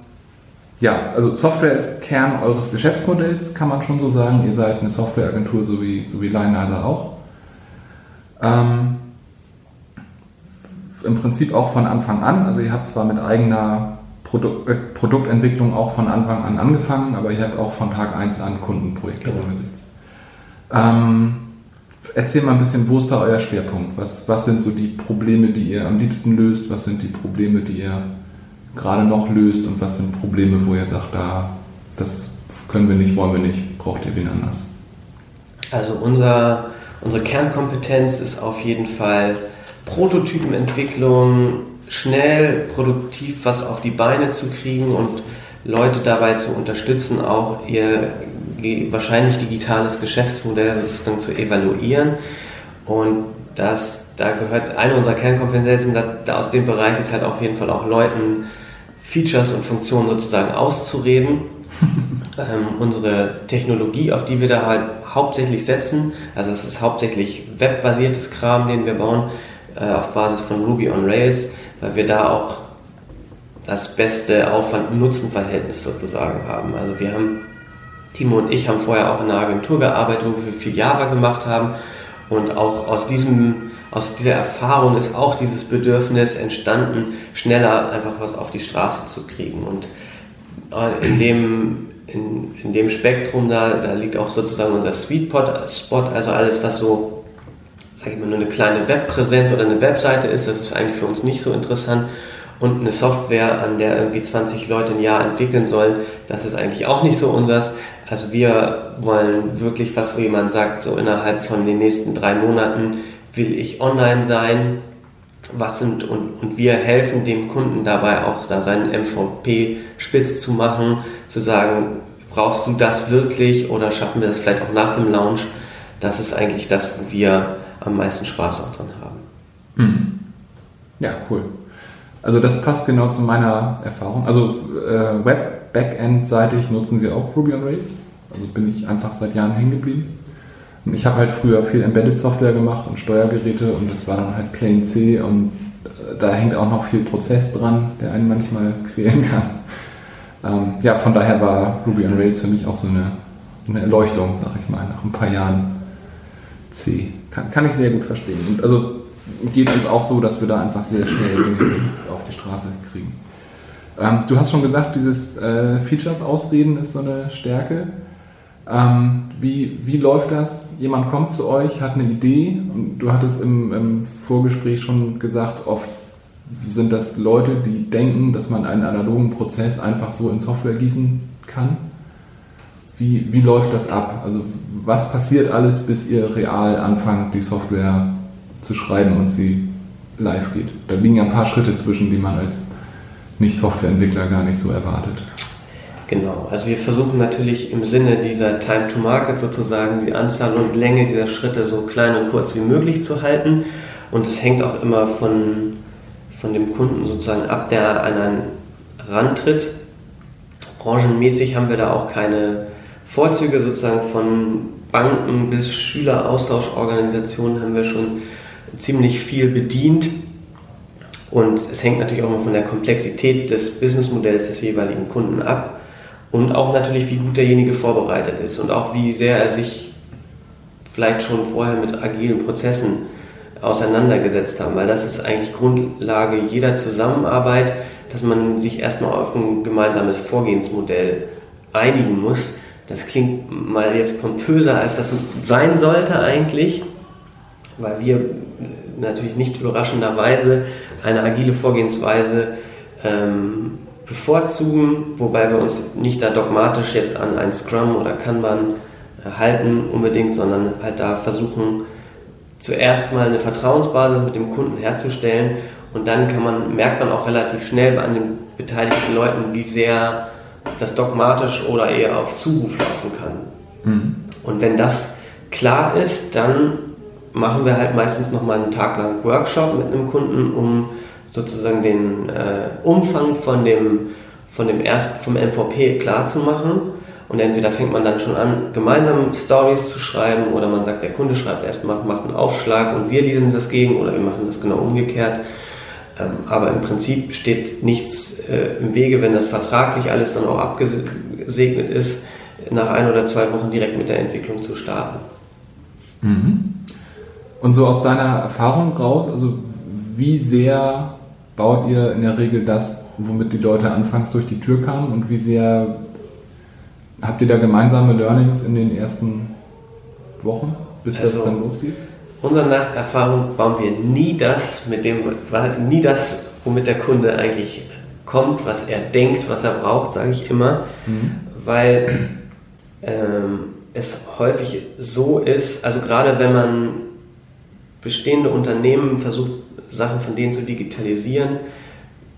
ja, 0.80 0.94
also 1.14 1.34
Software 1.36 1.72
ist 1.72 2.00
Kern 2.02 2.42
eures 2.42 2.72
Geschäftsmodells, 2.72 3.54
kann 3.54 3.68
man 3.68 3.82
schon 3.82 4.00
so 4.00 4.10
sagen. 4.10 4.42
Ihr 4.44 4.52
seid 4.52 4.80
eine 4.80 4.90
Softwareagentur, 4.90 5.62
so 5.64 5.80
wie, 5.82 6.08
so 6.08 6.20
wie 6.22 6.28
Lionizer 6.28 6.84
auch. 6.84 7.12
Ähm, 8.40 8.96
Im 11.04 11.14
Prinzip 11.14 11.54
auch 11.54 11.72
von 11.72 11.86
Anfang 11.86 12.22
an. 12.22 12.46
Also 12.46 12.60
ihr 12.60 12.72
habt 12.72 12.88
zwar 12.88 13.04
mit 13.04 13.18
eigener 13.18 13.98
Produkt, 14.24 14.68
äh, 14.68 14.74
Produktentwicklung 14.74 15.74
auch 15.74 15.94
von 15.94 16.08
Anfang 16.08 16.44
an 16.44 16.58
angefangen, 16.58 17.14
aber 17.14 17.32
ihr 17.32 17.42
habt 17.42 17.58
auch 17.58 17.72
von 17.72 17.92
Tag 17.92 18.16
1 18.16 18.40
an 18.40 18.60
Kundenprojekte 18.60 19.30
genau. 19.30 19.42
umgesetzt. 19.42 19.84
Ähm, 20.72 21.34
erzähl 22.14 22.42
mal 22.42 22.52
ein 22.52 22.58
bisschen, 22.58 22.88
wo 22.88 22.98
ist 22.98 23.10
da 23.10 23.20
euer 23.20 23.38
Schwerpunkt? 23.38 23.96
Was, 23.96 24.28
was 24.28 24.44
sind 24.44 24.62
so 24.62 24.70
die 24.70 24.88
Probleme, 24.88 25.48
die 25.48 25.72
ihr 25.72 25.86
am 25.86 25.98
liebsten 25.98 26.36
löst? 26.36 26.70
Was 26.70 26.84
sind 26.84 27.02
die 27.02 27.08
Probleme, 27.08 27.60
die 27.60 27.80
ihr 27.80 28.02
gerade 28.76 29.04
noch 29.04 29.28
löst? 29.28 29.66
Und 29.66 29.80
was 29.80 29.98
sind 29.98 30.18
Probleme, 30.20 30.66
wo 30.66 30.74
ihr 30.74 30.84
sagt, 30.84 31.14
da, 31.14 31.50
das 31.96 32.30
können 32.68 32.88
wir 32.88 32.96
nicht, 32.96 33.14
wollen 33.16 33.32
wir 33.32 33.40
nicht, 33.40 33.78
braucht 33.78 34.06
ihr 34.06 34.14
wen 34.16 34.28
anders? 34.28 34.62
Also 35.70 35.94
unser, 35.94 36.70
unsere 37.00 37.22
Kernkompetenz 37.22 38.20
ist 38.20 38.42
auf 38.42 38.60
jeden 38.60 38.86
Fall 38.86 39.36
Prototypenentwicklung, 39.84 41.62
schnell 41.88 42.68
produktiv 42.74 43.44
was 43.44 43.64
auf 43.64 43.80
die 43.80 43.90
Beine 43.90 44.30
zu 44.30 44.50
kriegen 44.50 44.94
und 44.94 45.22
Leute 45.64 46.00
dabei 46.00 46.34
zu 46.34 46.52
unterstützen, 46.52 47.20
auch 47.24 47.66
ihr 47.66 48.12
wahrscheinlich 48.90 49.38
digitales 49.38 50.00
Geschäftsmodell 50.00 50.82
sozusagen 50.82 51.20
zu 51.20 51.32
evaluieren. 51.32 52.14
Und 52.86 53.24
das, 53.54 54.06
da 54.16 54.32
gehört 54.32 54.76
eine 54.76 54.96
unserer 54.96 55.14
Kernkompetenzen 55.14 55.94
da, 55.94 56.38
aus 56.38 56.50
dem 56.50 56.66
Bereich 56.66 56.98
ist 56.98 57.12
halt 57.12 57.22
auf 57.22 57.40
jeden 57.42 57.56
Fall 57.56 57.70
auch 57.70 57.86
Leuten 57.86 58.44
Features 59.02 59.52
und 59.52 59.64
Funktionen 59.64 60.08
sozusagen 60.08 60.54
auszureden. 60.54 61.42
ähm, 62.38 62.66
unsere 62.78 63.40
Technologie, 63.46 64.12
auf 64.12 64.24
die 64.24 64.40
wir 64.40 64.48
da 64.48 64.66
halt 64.66 64.82
hauptsächlich 65.14 65.64
setzen, 65.64 66.12
also 66.34 66.50
es 66.50 66.64
ist 66.64 66.80
hauptsächlich 66.80 67.44
webbasiertes 67.58 68.30
Kram, 68.30 68.68
den 68.68 68.86
wir 68.86 68.94
bauen, 68.94 69.30
auf 69.76 70.08
Basis 70.14 70.40
von 70.40 70.64
Ruby 70.64 70.90
on 70.90 71.04
Rails, 71.04 71.50
weil 71.80 71.94
wir 71.94 72.06
da 72.06 72.30
auch 72.30 72.58
das 73.64 73.94
beste 73.96 74.52
Aufwand-Nutzen-Verhältnis 74.52 75.84
sozusagen 75.84 76.46
haben. 76.46 76.74
Also 76.74 76.98
wir 76.98 77.12
haben, 77.12 77.40
Timo 78.12 78.38
und 78.38 78.52
ich 78.52 78.68
haben 78.68 78.80
vorher 78.80 79.12
auch 79.12 79.20
in 79.20 79.30
einer 79.30 79.40
Agentur 79.40 79.78
gearbeitet, 79.78 80.24
wo 80.26 80.44
wir 80.44 80.52
viel 80.52 80.76
Java 80.76 81.06
gemacht 81.06 81.46
haben 81.46 81.74
und 82.28 82.56
auch 82.56 82.88
aus 82.88 83.06
diesem 83.06 83.70
aus 83.92 84.16
dieser 84.16 84.32
Erfahrung 84.32 84.96
ist 84.96 85.14
auch 85.14 85.34
dieses 85.34 85.64
Bedürfnis 85.64 86.34
entstanden, 86.34 87.12
schneller 87.34 87.90
einfach 87.90 88.14
was 88.18 88.34
auf 88.34 88.50
die 88.50 88.58
Straße 88.58 89.06
zu 89.06 89.26
kriegen. 89.26 89.64
Und 89.64 89.86
äh, 90.74 91.06
in 91.06 91.18
dem, 91.18 91.88
in, 92.06 92.54
in 92.62 92.72
dem 92.72 92.88
Spektrum 92.88 93.50
da, 93.50 93.74
da 93.74 93.92
liegt 93.92 94.16
auch 94.16 94.30
sozusagen 94.30 94.72
unser 94.72 94.94
Sweet 94.94 95.30
Spot, 95.68 95.98
also 96.14 96.30
alles, 96.30 96.62
was 96.62 96.78
so 96.78 97.21
sage 98.02 98.16
ich 98.16 98.20
mal, 98.20 98.26
nur 98.26 98.38
eine 98.38 98.46
kleine 98.46 98.88
Webpräsenz 98.88 99.52
oder 99.52 99.62
eine 99.62 99.80
Webseite 99.80 100.26
ist, 100.26 100.48
das 100.48 100.60
ist 100.60 100.72
eigentlich 100.72 100.96
für 100.96 101.06
uns 101.06 101.22
nicht 101.22 101.40
so 101.40 101.52
interessant. 101.52 102.08
Und 102.58 102.80
eine 102.80 102.90
Software, 102.90 103.62
an 103.62 103.78
der 103.78 103.96
irgendwie 103.96 104.22
20 104.22 104.68
Leute 104.68 104.92
ein 104.92 105.02
Jahr 105.02 105.24
entwickeln 105.24 105.66
sollen, 105.66 105.96
das 106.28 106.44
ist 106.44 106.54
eigentlich 106.54 106.86
auch 106.86 107.02
nicht 107.02 107.18
so 107.18 107.28
unseres. 107.30 107.72
Also 108.08 108.32
wir 108.32 108.94
wollen 108.98 109.60
wirklich 109.60 109.96
was, 109.96 110.16
wo 110.16 110.20
jemand 110.20 110.50
sagt, 110.50 110.82
so 110.82 110.96
innerhalb 110.96 111.44
von 111.44 111.66
den 111.66 111.78
nächsten 111.78 112.14
drei 112.14 112.34
Monaten 112.34 112.98
will 113.34 113.54
ich 113.58 113.80
online 113.80 114.24
sein. 114.24 114.78
Was 115.52 115.80
sind 115.80 116.04
und, 116.04 116.40
und 116.40 116.56
wir 116.56 116.74
helfen 116.74 117.24
dem 117.24 117.48
Kunden 117.48 117.84
dabei 117.84 118.24
auch 118.24 118.46
da 118.46 118.60
seinen 118.60 118.90
MVP 118.90 119.78
spitz 119.98 120.40
zu 120.40 120.52
machen, 120.52 120.98
zu 121.26 121.40
sagen, 121.40 122.00
brauchst 122.30 122.66
du 122.66 122.72
das 122.72 123.10
wirklich 123.10 123.70
oder 123.70 123.90
schaffen 123.90 124.20
wir 124.20 124.28
das 124.28 124.38
vielleicht 124.38 124.62
auch 124.62 124.72
nach 124.72 124.92
dem 124.92 125.10
Launch? 125.10 125.40
Das 125.98 126.20
ist 126.20 126.32
eigentlich 126.32 126.68
das, 126.68 126.92
wo 126.98 127.12
wir 127.12 127.56
am 127.84 127.96
meisten 127.96 128.24
Spaß 128.24 128.60
auch 128.60 128.72
dran 128.72 128.88
haben. 129.00 129.16
Mhm. 129.76 130.18
Ja, 130.98 131.14
cool. 131.30 131.42
Also 132.22 132.38
das 132.38 132.62
passt 132.62 132.86
genau 132.86 133.10
zu 133.10 133.22
meiner 133.22 133.80
Erfahrung. 133.84 134.26
Also 134.26 134.60
äh, 134.86 135.24
Web-Backend-seitig 135.24 136.70
nutzen 136.70 137.02
wir 137.02 137.16
auch 137.16 137.34
Ruby 137.34 137.54
on 137.54 137.64
Rails. 137.64 137.92
Also 138.32 138.46
bin 138.46 138.68
ich 138.68 138.86
einfach 138.86 139.12
seit 139.12 139.34
Jahren 139.34 139.52
hängen 139.52 139.72
geblieben. 139.72 140.18
Ich 140.86 141.06
habe 141.06 141.16
halt 141.16 141.30
früher 141.30 141.62
viel 141.62 141.82
Embedded 141.82 142.18
Software 142.18 142.52
gemacht 142.52 142.88
und 142.88 142.98
Steuergeräte 142.98 143.72
und 143.72 143.90
das 143.90 144.06
war 144.08 144.16
dann 144.16 144.34
halt 144.34 144.52
Plain 144.52 144.84
C 144.84 145.20
und 145.20 145.52
äh, 145.84 146.18
da 146.18 146.32
hängt 146.32 146.54
auch 146.54 146.68
noch 146.70 146.86
viel 146.86 147.00
Prozess 147.00 147.52
dran, 147.52 147.92
der 148.00 148.12
einen 148.12 148.28
manchmal 148.28 148.72
quälen 148.94 149.24
kann. 149.24 149.42
Ähm, 150.44 150.74
ja, 150.82 150.96
von 150.96 151.14
daher 151.14 151.40
war 151.40 151.80
Ruby 151.86 152.04
on 152.06 152.14
Rails 152.14 152.40
für 152.40 152.48
mich 152.48 152.66
auch 152.66 152.74
so 152.74 152.88
eine, 152.88 153.12
eine 153.68 153.80
Erleuchtung, 153.80 154.36
sag 154.36 154.52
ich 154.60 154.68
mal, 154.68 154.84
nach 154.88 155.04
ein 155.04 155.12
paar 155.12 155.30
Jahren 155.30 155.72
C. 156.72 157.12
Kann, 157.32 157.50
kann 157.50 157.66
ich 157.66 157.72
sehr 157.72 157.90
gut 157.90 158.04
verstehen. 158.04 158.38
Und 158.48 158.62
also 158.62 159.02
geht 159.54 159.72
uns 159.72 159.86
auch 159.86 160.02
so, 160.02 160.20
dass 160.20 160.40
wir 160.40 160.48
da 160.48 160.60
einfach 160.62 160.84
sehr 160.84 161.06
schnell 161.06 161.42
Dinge 161.42 161.76
auf 162.12 162.20
die 162.28 162.32
Straße 162.32 162.68
kriegen. 162.90 163.12
Ähm, 164.00 164.24
du 164.26 164.38
hast 164.38 164.50
schon 164.50 164.62
gesagt, 164.62 164.96
dieses 164.96 165.36
äh, 165.38 165.78
Features 165.80 166.22
ausreden 166.22 166.78
ist 166.78 166.92
so 166.92 167.00
eine 167.00 167.30
Stärke. 167.30 167.88
Ähm, 168.68 169.24
wie, 169.40 169.80
wie 169.84 169.96
läuft 169.96 170.30
das? 170.30 170.74
Jemand 170.78 171.10
kommt 171.10 171.32
zu 171.32 171.48
euch, 171.48 171.80
hat 171.80 171.94
eine 171.94 172.04
Idee 172.04 172.60
und 172.72 172.98
du 172.98 173.12
hattest 173.12 173.40
im, 173.40 173.72
im 173.72 174.06
Vorgespräch 174.26 174.80
schon 174.80 175.18
gesagt, 175.18 175.66
oft 175.66 175.88
sind 176.68 176.92
das 176.92 177.16
Leute, 177.16 177.56
die 177.64 177.88
denken, 177.90 178.32
dass 178.32 178.50
man 178.50 178.64
einen 178.66 178.84
analogen 178.84 179.30
Prozess 179.30 179.78
einfach 179.78 180.12
so 180.12 180.30
in 180.30 180.38
Software 180.38 180.74
gießen 180.74 181.20
kann. 181.46 181.76
Wie, 183.02 183.26
wie 183.32 183.40
läuft 183.40 183.74
das 183.74 183.90
ab? 183.90 184.22
Also 184.24 184.44
was 184.84 185.10
passiert 185.10 185.50
alles, 185.50 185.78
bis 185.80 186.08
ihr 186.08 186.36
real 186.36 186.76
anfangt, 186.76 187.34
die 187.34 187.40
Software 187.40 188.14
zu 188.60 188.74
schreiben 188.74 189.16
und 189.16 189.28
sie 189.28 189.68
live 190.18 190.54
geht? 190.54 190.68
Da 190.86 190.94
liegen 190.94 191.16
ja 191.16 191.24
ein 191.24 191.32
paar 191.32 191.46
Schritte 191.46 191.74
zwischen, 191.74 192.12
die 192.12 192.16
man 192.16 192.38
als 192.38 192.60
Nicht-Softwareentwickler 193.40 194.28
gar 194.28 194.44
nicht 194.44 194.56
so 194.56 194.70
erwartet. 194.70 195.20
Genau, 196.06 196.46
also 196.48 196.68
wir 196.68 196.76
versuchen 196.76 197.18
natürlich 197.18 197.72
im 197.72 197.84
Sinne 197.84 198.18
dieser 198.18 198.60
Time 198.60 198.86
to 198.86 199.00
Market 199.00 199.36
sozusagen 199.36 200.06
die 200.06 200.14
Anzahl 200.14 200.52
und 200.52 200.76
Länge 200.76 201.08
dieser 201.08 201.26
Schritte 201.26 201.66
so 201.66 201.82
klein 201.82 202.14
und 202.14 202.30
kurz 202.30 202.54
wie 202.54 202.60
möglich 202.60 203.02
zu 203.02 203.20
halten. 203.20 203.64
Und 204.12 204.28
es 204.28 204.40
hängt 204.40 204.62
auch 204.62 204.80
immer 204.80 205.08
von, 205.08 205.72
von 206.40 206.54
dem 206.54 206.72
Kunden 206.72 207.04
sozusagen 207.08 207.50
ab, 207.50 207.68
der 207.68 208.04
an 208.04 208.12
einen 208.12 208.38
rantritt. 209.08 209.66
Branchenmäßig 210.78 211.56
haben 211.56 211.68
wir 211.68 211.76
da 211.76 211.92
auch 211.92 212.08
keine 212.08 212.66
Vorzüge 213.12 213.60
sozusagen 213.60 214.00
von 214.10 214.68
Banken 214.90 215.50
bis 215.50 215.70
Schüleraustauschorganisationen 215.74 217.60
haben 217.60 217.74
wir 217.74 217.84
schon 217.84 218.22
ziemlich 218.78 219.20
viel 219.20 219.48
bedient. 219.48 220.08
Und 221.30 221.60
es 221.70 221.84
hängt 221.84 221.98
natürlich 221.98 222.24
auch 222.24 222.30
immer 222.30 222.40
von 222.40 222.54
der 222.54 222.62
Komplexität 222.62 223.50
des 223.50 223.80
Businessmodells 223.80 224.48
des 224.48 224.62
jeweiligen 224.62 225.10
Kunden 225.10 225.42
ab. 225.42 225.80
Und 226.30 226.52
auch 226.52 226.72
natürlich, 226.72 227.10
wie 227.10 227.16
gut 227.16 227.36
derjenige 227.36 227.74
vorbereitet 227.74 228.40
ist 228.40 228.58
und 228.58 228.70
auch 228.70 228.94
wie 228.94 229.12
sehr 229.12 229.36
er 229.42 229.50
sich 229.50 229.92
vielleicht 230.90 231.20
schon 231.20 231.46
vorher 231.52 231.74
mit 231.74 232.02
agilen 232.02 232.46
Prozessen 232.46 233.08
auseinandergesetzt 233.60 234.58
haben, 234.58 234.74
weil 234.74 234.86
das 234.86 235.04
ist 235.04 235.20
eigentlich 235.20 235.52
Grundlage 235.52 236.38
jeder 236.48 236.76
Zusammenarbeit, 236.76 237.74
dass 238.10 238.22
man 238.22 238.58
sich 238.58 238.80
erstmal 238.80 239.12
auf 239.12 239.36
ein 239.36 239.64
gemeinsames 239.64 240.16
Vorgehensmodell 240.16 241.24
einigen 241.74 242.18
muss 242.18 242.54
das 242.92 243.06
klingt 243.06 243.50
mal 243.50 243.96
jetzt 243.96 244.20
pompöser, 244.20 244.78
als 244.78 244.98
das 244.98 245.12
sein 245.46 245.78
sollte 245.78 246.18
eigentlich, 246.18 246.82
weil 247.78 248.00
wir 248.00 248.20
natürlich 249.00 249.34
nicht 249.34 249.58
überraschenderweise 249.58 250.66
eine 251.02 251.22
agile 251.22 251.54
Vorgehensweise 251.54 252.48
ähm, 253.02 253.78
bevorzugen, 254.06 255.14
wobei 255.16 255.50
wir 255.50 255.58
uns 255.58 255.94
nicht 255.94 256.20
da 256.20 256.28
dogmatisch 256.28 256.94
jetzt 256.94 257.16
an 257.16 257.38
ein 257.38 257.50
Scrum 257.52 257.96
oder 257.96 258.12
Kanban 258.12 258.74
äh, 259.24 259.30
halten 259.38 259.84
unbedingt, 259.90 260.34
sondern 260.34 260.74
halt 260.82 261.00
da 261.00 261.16
versuchen, 261.16 261.86
zuerst 262.58 263.10
mal 263.14 263.26
eine 263.26 263.38
Vertrauensbasis 263.38 264.22
mit 264.22 264.34
dem 264.34 264.54
Kunden 264.54 264.76
herzustellen. 264.76 265.56
Und 265.94 266.06
dann 266.06 266.28
kann 266.28 266.44
man, 266.44 266.76
merkt 266.76 267.00
man 267.00 267.10
auch 267.10 267.26
relativ 267.26 267.66
schnell 267.66 267.98
an 267.98 268.12
den 268.12 268.38
beteiligten 268.58 269.14
Leuten, 269.14 269.54
wie 269.54 269.62
sehr 269.62 270.28
das 270.78 270.94
dogmatisch 270.94 271.64
oder 271.68 271.90
eher 271.90 272.18
auf 272.18 272.36
Zuruf 272.36 272.78
laufen 272.78 273.12
kann. 273.18 273.92
Mhm. 273.92 274.14
Und 274.42 274.60
wenn 274.60 274.76
das 274.76 275.18
klar 275.50 275.96
ist, 275.96 276.34
dann 276.34 276.78
machen 277.32 277.64
wir 277.64 277.76
halt 277.76 277.94
meistens 277.94 278.30
nochmal 278.30 278.62
einen 278.62 278.70
Tag 278.70 278.98
lang 278.98 279.24
Workshop 279.24 279.78
mit 279.78 279.86
einem 279.86 280.06
Kunden, 280.06 280.52
um 280.54 280.90
sozusagen 281.30 281.82
den 281.82 282.28
äh, 282.28 282.84
Umfang 282.84 283.36
von 283.36 283.64
dem, 283.64 284.10
von 284.52 284.66
dem 284.66 284.84
erst, 284.84 285.24
vom 285.24 285.34
MVP 285.34 285.98
klar 285.98 286.26
zu 286.26 286.40
machen. 286.40 286.92
Und 287.28 287.40
entweder 287.40 287.72
fängt 287.72 287.92
man 287.92 288.04
dann 288.04 288.20
schon 288.20 288.36
an, 288.36 288.72
gemeinsam 288.74 289.32
Stories 289.32 289.88
zu 289.88 289.98
schreiben 289.98 290.52
oder 290.52 290.68
man 290.68 290.84
sagt, 290.84 291.02
der 291.02 291.12
Kunde 291.12 291.34
schreibt 291.34 291.64
erstmal, 291.64 291.96
macht 292.04 292.24
einen 292.24 292.36
Aufschlag 292.36 292.94
und 292.94 293.10
wir 293.10 293.22
lesen 293.22 293.50
das 293.50 293.70
gegen 293.70 293.98
oder 293.98 294.12
wir 294.12 294.20
machen 294.20 294.42
das 294.46 294.60
genau 294.60 294.76
umgekehrt. 294.76 295.40
Ähm, 296.18 296.30
aber 296.46 296.70
im 296.70 296.82
Prinzip 296.82 297.34
steht 297.34 297.82
nichts 297.82 298.40
äh, 298.48 298.76
im 298.80 298.94
Wege, 298.94 299.22
wenn 299.22 299.32
das 299.32 299.46
vertraglich 299.46 300.10
alles 300.10 300.34
dann 300.34 300.44
auch 300.44 300.58
abgesegnet 300.58 301.88
ist, 301.88 302.24
nach 302.70 302.90
ein 302.90 303.10
oder 303.10 303.26
zwei 303.26 303.52
Wochen 303.52 303.70
direkt 303.70 303.96
mit 303.96 304.08
der 304.08 304.20
Entwicklung 304.20 304.62
zu 304.62 304.76
starten. 304.76 305.18
Mhm. 306.20 306.74
Und 307.60 307.74
so 307.74 307.86
aus 307.86 308.02
deiner 308.02 308.40
Erfahrung 308.40 308.92
raus, 308.92 309.28
also 309.28 309.58
wie 310.16 310.38
sehr 310.38 311.14
baut 311.56 311.88
ihr 311.88 312.12
in 312.12 312.22
der 312.22 312.38
Regel 312.38 312.64
das, 312.64 313.04
womit 313.18 313.52
die 313.52 313.58
Leute 313.58 313.90
anfangs 313.90 314.30
durch 314.30 314.46
die 314.46 314.60
Tür 314.60 314.82
kamen 314.82 315.12
und 315.12 315.30
wie 315.30 315.38
sehr 315.38 315.96
habt 317.20 317.40
ihr 317.40 317.48
da 317.48 317.56
gemeinsame 317.56 318.12
Learnings 318.14 318.62
in 318.62 318.74
den 318.74 318.96
ersten 318.96 319.54
Wochen, 320.42 320.74
bis 321.04 321.16
also, 321.20 321.38
das 321.38 321.44
dann 321.44 321.60
losgeht? 321.60 321.94
Unserer 322.42 322.94
Erfahrung 322.96 323.56
bauen 323.56 323.76
wir 323.80 323.92
nie 323.92 324.36
das, 324.36 324.82
mit 324.88 325.04
dem, 325.04 325.20
nie 325.88 326.02
das, 326.02 326.40
womit 326.64 326.88
der 326.88 326.98
Kunde 326.98 327.36
eigentlich 327.36 327.82
kommt, 328.26 328.66
was 328.66 328.88
er 328.88 328.98
denkt, 328.98 329.48
was 329.48 329.62
er 329.62 329.74
braucht, 329.74 330.12
sage 330.12 330.32
ich 330.32 330.50
immer, 330.50 330.84
mhm. 331.06 331.36
weil 331.64 332.30
ähm, 333.02 333.60
es 333.94 334.18
häufig 334.38 334.82
so 334.98 335.38
ist, 335.38 335.84
also 335.84 336.00
gerade 336.00 336.38
wenn 336.38 336.52
man 336.52 336.88
bestehende 338.00 338.50
Unternehmen 338.50 339.18
versucht, 339.18 339.50
Sachen 339.90 340.20
von 340.20 340.34
denen 340.34 340.52
zu 340.52 340.62
digitalisieren, 340.62 341.58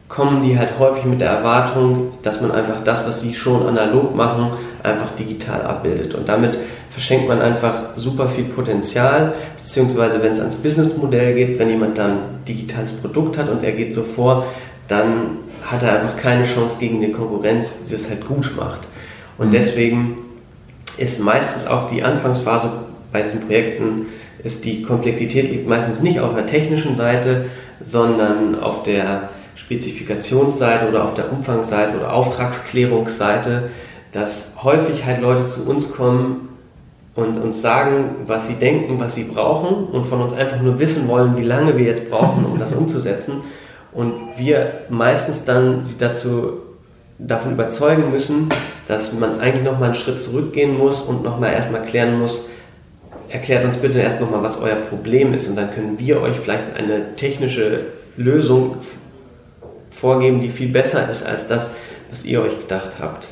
kommen 0.08 0.42
die 0.42 0.58
halt 0.58 0.78
häufig 0.78 1.06
mit 1.06 1.20
der 1.20 1.30
Erwartung, 1.30 2.12
dass 2.23 2.40
man 2.40 2.50
einfach 2.50 2.82
das, 2.84 3.06
was 3.06 3.23
sie 3.23 3.34
schon 3.34 3.66
analog 3.66 4.14
machen, 4.14 4.50
einfach 4.82 5.12
digital 5.12 5.62
abbildet. 5.62 6.14
Und 6.14 6.28
damit 6.28 6.58
verschenkt 6.94 7.28
man 7.28 7.42
einfach 7.42 7.74
super 7.96 8.28
viel 8.28 8.44
Potenzial, 8.44 9.34
beziehungsweise 9.60 10.22
wenn 10.22 10.30
es 10.30 10.38
ans 10.38 10.54
Businessmodell 10.54 11.34
geht, 11.34 11.58
wenn 11.58 11.68
jemand 11.68 11.98
dann 11.98 12.18
digitales 12.46 12.92
Produkt 12.92 13.36
hat 13.36 13.50
und 13.50 13.64
er 13.64 13.72
geht 13.72 13.92
so 13.92 14.04
vor, 14.04 14.46
dann 14.86 15.38
hat 15.64 15.82
er 15.82 16.00
einfach 16.00 16.16
keine 16.16 16.44
Chance 16.44 16.76
gegen 16.78 17.00
die 17.00 17.10
Konkurrenz, 17.10 17.86
die 17.86 17.92
das 17.92 18.08
halt 18.08 18.26
gut 18.26 18.52
macht. 18.56 18.86
Und 19.38 19.48
mhm. 19.48 19.52
deswegen 19.52 20.18
ist 20.96 21.18
meistens 21.18 21.66
auch 21.66 21.90
die 21.90 22.04
Anfangsphase 22.04 22.70
bei 23.10 23.22
diesen 23.22 23.40
Projekten, 23.40 24.06
ist 24.44 24.64
die 24.64 24.82
Komplexität 24.82 25.50
liegt 25.50 25.66
meistens 25.66 26.00
nicht 26.00 26.20
auf 26.20 26.34
der 26.34 26.46
technischen 26.46 26.96
Seite, 26.96 27.46
sondern 27.82 28.60
auf 28.60 28.84
der 28.84 29.30
Spezifikationsseite 29.56 30.88
oder 30.88 31.04
auf 31.04 31.14
der 31.14 31.32
Umfangsseite 31.32 31.96
oder 31.96 32.12
Auftragsklärungsseite, 32.12 33.70
dass 34.12 34.62
häufig 34.62 35.04
halt 35.04 35.22
Leute 35.22 35.44
zu 35.46 35.66
uns 35.66 35.90
kommen 35.90 36.53
und 37.14 37.38
uns 37.38 37.62
sagen, 37.62 38.16
was 38.26 38.49
sie 38.49 38.54
denken, 38.54 38.99
was 38.99 39.14
sie 39.14 39.25
brauchen 39.25 39.87
und 39.87 40.04
von 40.04 40.21
uns 40.21 40.35
einfach 40.35 40.61
nur 40.61 40.78
wissen 40.80 41.06
wollen, 41.09 41.37
wie 41.37 41.44
lange 41.44 41.76
wir 41.76 41.85
jetzt 41.85 42.11
brauchen, 42.11 42.44
um 42.44 42.59
das 42.59 42.73
umzusetzen. 42.75 43.42
Und 43.92 44.14
wir 44.37 44.80
meistens 44.88 45.44
dann 45.44 45.80
sie 45.80 45.97
dazu 45.99 46.54
davon 47.18 47.52
überzeugen 47.52 48.11
müssen, 48.11 48.49
dass 48.88 49.12
man 49.12 49.40
eigentlich 49.40 49.64
nochmal 49.64 49.90
einen 49.90 49.94
Schritt 49.94 50.18
zurückgehen 50.18 50.76
muss 50.76 51.02
und 51.02 51.23
nochmal 51.23 51.52
erstmal 51.52 51.85
klären 51.85 52.18
muss, 52.18 52.49
erklärt 53.28 53.64
uns 53.64 53.76
bitte 53.76 54.00
erst 54.00 54.21
nochmal, 54.21 54.42
was 54.42 54.61
euer 54.61 54.76
Problem 54.76 55.33
ist 55.33 55.49
und 55.49 55.56
dann 55.56 55.73
können 55.73 55.99
wir 55.99 56.21
euch 56.21 56.37
vielleicht 56.38 56.75
eine 56.76 57.14
technische 57.14 57.87
Lösung 58.16 58.76
vorgeben, 59.90 60.40
die 60.40 60.50
viel 60.50 60.68
besser 60.68 61.09
ist 61.09 61.25
als 61.25 61.47
das, 61.47 61.76
was 62.11 62.25
ihr 62.25 62.42
euch 62.42 62.61
gedacht 62.61 62.92
habt. 63.00 63.28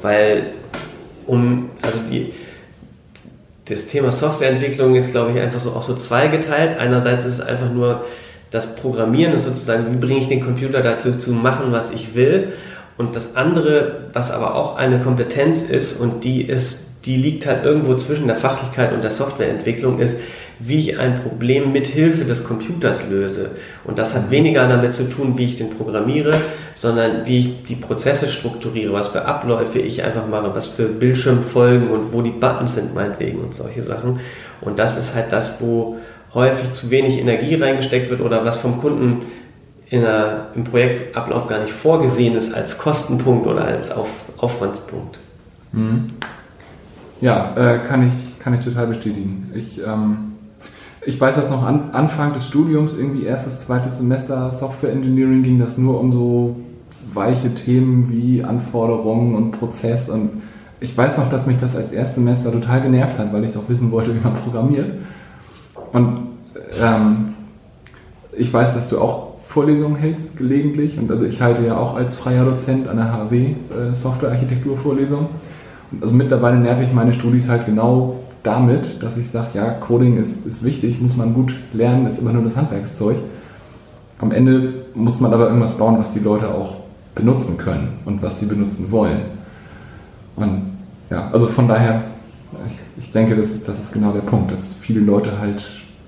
Weil 0.00 0.46
um, 1.26 1.70
also 1.82 1.98
die, 2.10 2.32
das 3.66 3.86
Thema 3.86 4.12
Softwareentwicklung 4.12 4.96
ist, 4.96 5.12
glaube 5.12 5.32
ich, 5.32 5.40
einfach 5.40 5.60
so 5.60 5.70
auch 5.70 5.84
so 5.84 5.94
zweigeteilt. 5.94 6.78
Einerseits 6.78 7.24
ist 7.24 7.34
es 7.34 7.40
einfach 7.40 7.70
nur 7.70 8.04
das 8.50 8.76
Programmieren, 8.76 9.34
ist 9.34 9.44
sozusagen, 9.44 9.92
wie 9.92 10.04
bringe 10.04 10.20
ich 10.20 10.28
den 10.28 10.44
Computer 10.44 10.82
dazu 10.82 11.16
zu 11.16 11.30
machen, 11.32 11.72
was 11.72 11.92
ich 11.92 12.14
will. 12.14 12.52
Und 12.98 13.16
das 13.16 13.36
andere, 13.36 14.08
was 14.12 14.30
aber 14.30 14.54
auch 14.54 14.76
eine 14.76 14.98
Kompetenz 15.00 15.62
ist 15.62 15.98
und 16.00 16.24
die 16.24 16.42
ist, 16.42 16.88
die 17.04 17.16
liegt 17.16 17.46
halt 17.46 17.64
irgendwo 17.64 17.94
zwischen 17.96 18.26
der 18.26 18.36
Fachlichkeit 18.36 18.92
und 18.92 19.02
der 19.02 19.10
Softwareentwicklung, 19.10 19.98
ist, 19.98 20.18
wie 20.64 20.78
ich 20.78 20.98
ein 20.98 21.16
Problem 21.16 21.72
mit 21.72 21.86
Hilfe 21.86 22.24
des 22.24 22.44
Computers 22.44 23.08
löse. 23.10 23.50
Und 23.84 23.98
das 23.98 24.14
hat 24.14 24.30
weniger 24.30 24.68
damit 24.68 24.92
zu 24.92 25.08
tun, 25.08 25.36
wie 25.36 25.44
ich 25.44 25.56
den 25.56 25.70
programmiere, 25.70 26.34
sondern 26.74 27.26
wie 27.26 27.40
ich 27.40 27.64
die 27.64 27.74
Prozesse 27.74 28.28
strukturiere, 28.28 28.92
was 28.92 29.08
für 29.08 29.24
Abläufe 29.24 29.80
ich 29.80 30.04
einfach 30.04 30.26
mache, 30.28 30.54
was 30.54 30.66
für 30.66 30.84
Bildschirmfolgen 30.84 31.90
und 31.90 32.12
wo 32.12 32.22
die 32.22 32.30
Buttons 32.30 32.76
sind 32.76 32.94
meinetwegen 32.94 33.40
und 33.40 33.54
solche 33.54 33.82
Sachen. 33.82 34.20
Und 34.60 34.78
das 34.78 34.96
ist 34.96 35.14
halt 35.14 35.32
das, 35.32 35.60
wo 35.60 35.96
häufig 36.32 36.72
zu 36.72 36.90
wenig 36.90 37.18
Energie 37.18 37.56
reingesteckt 37.56 38.08
wird 38.10 38.20
oder 38.20 38.44
was 38.44 38.58
vom 38.58 38.80
Kunden 38.80 39.22
in 39.90 40.04
einer, 40.04 40.46
im 40.54 40.64
Projektablauf 40.64 41.48
gar 41.48 41.60
nicht 41.60 41.72
vorgesehen 41.72 42.36
ist 42.36 42.54
als 42.54 42.78
Kostenpunkt 42.78 43.46
oder 43.46 43.64
als 43.64 43.90
Auf, 43.90 44.08
Aufwandspunkt. 44.38 45.18
Mhm. 45.72 46.12
Ja, 47.20 47.52
äh, 47.56 47.78
kann, 47.86 48.06
ich, 48.06 48.38
kann 48.38 48.54
ich 48.54 48.60
total 48.60 48.86
bestätigen. 48.86 49.50
Ich 49.54 49.78
ähm 49.78 50.31
ich 51.04 51.20
weiß 51.20 51.34
dass 51.34 51.50
noch, 51.50 51.62
an, 51.64 51.90
Anfang 51.92 52.32
des 52.32 52.46
Studiums, 52.46 52.94
irgendwie 52.96 53.24
erstes, 53.24 53.60
zweites 53.60 53.98
Semester 53.98 54.50
Software 54.50 54.92
Engineering, 54.92 55.42
ging 55.42 55.58
das 55.58 55.78
nur 55.78 55.98
um 55.98 56.12
so 56.12 56.56
weiche 57.12 57.54
Themen 57.54 58.10
wie 58.10 58.42
Anforderungen 58.44 59.34
und 59.34 59.50
Prozess. 59.52 60.08
Und 60.08 60.42
ich 60.80 60.96
weiß 60.96 61.18
noch, 61.18 61.28
dass 61.28 61.46
mich 61.46 61.58
das 61.58 61.76
als 61.76 61.92
Erstsemester 61.92 62.52
total 62.52 62.82
genervt 62.82 63.18
hat, 63.18 63.32
weil 63.32 63.44
ich 63.44 63.52
doch 63.52 63.68
wissen 63.68 63.90
wollte, 63.90 64.14
wie 64.14 64.20
man 64.22 64.34
programmiert. 64.34 64.92
Und 65.92 66.28
ähm, 66.80 67.34
ich 68.36 68.52
weiß, 68.52 68.74
dass 68.74 68.88
du 68.88 69.00
auch 69.00 69.32
Vorlesungen 69.46 69.96
hältst 69.96 70.38
gelegentlich. 70.38 70.98
Und 70.98 71.10
also 71.10 71.26
ich 71.26 71.42
halte 71.42 71.66
ja 71.66 71.76
auch 71.76 71.96
als 71.96 72.14
freier 72.14 72.44
Dozent 72.44 72.88
an 72.88 72.96
der 72.96 73.12
HW 73.12 73.36
äh, 73.36 73.92
Softwarearchitektur 73.92 74.76
Vorlesungen. 74.76 75.26
also 76.00 76.14
mittlerweile 76.14 76.58
nerv 76.58 76.80
ich 76.80 76.92
meine 76.92 77.12
Studis 77.12 77.48
halt 77.48 77.66
genau 77.66 78.21
damit, 78.42 79.02
dass 79.02 79.16
ich 79.16 79.30
sage, 79.30 79.48
ja, 79.54 79.70
Coding 79.70 80.16
ist, 80.16 80.46
ist 80.46 80.64
wichtig, 80.64 81.00
muss 81.00 81.16
man 81.16 81.34
gut 81.34 81.54
lernen, 81.72 82.06
ist 82.06 82.18
immer 82.18 82.32
nur 82.32 82.42
das 82.44 82.56
Handwerkszeug. 82.56 83.16
Am 84.18 84.32
Ende 84.32 84.74
muss 84.94 85.20
man 85.20 85.32
aber 85.32 85.46
irgendwas 85.46 85.76
bauen, 85.76 85.98
was 85.98 86.12
die 86.12 86.20
Leute 86.20 86.52
auch 86.52 86.76
benutzen 87.14 87.56
können 87.56 88.00
und 88.04 88.22
was 88.22 88.40
sie 88.40 88.46
benutzen 88.46 88.90
wollen. 88.90 89.20
Und 90.36 90.72
ja, 91.10 91.28
also 91.32 91.46
von 91.46 91.68
daher, 91.68 92.02
ich, 92.68 93.04
ich 93.04 93.12
denke, 93.12 93.36
das 93.36 93.50
ist, 93.50 93.68
das 93.68 93.78
ist 93.78 93.92
genau 93.92 94.12
der 94.12 94.20
Punkt, 94.20 94.50
dass 94.50 94.72
viele 94.72 95.00
Leute 95.00 95.38
halt 95.38 95.64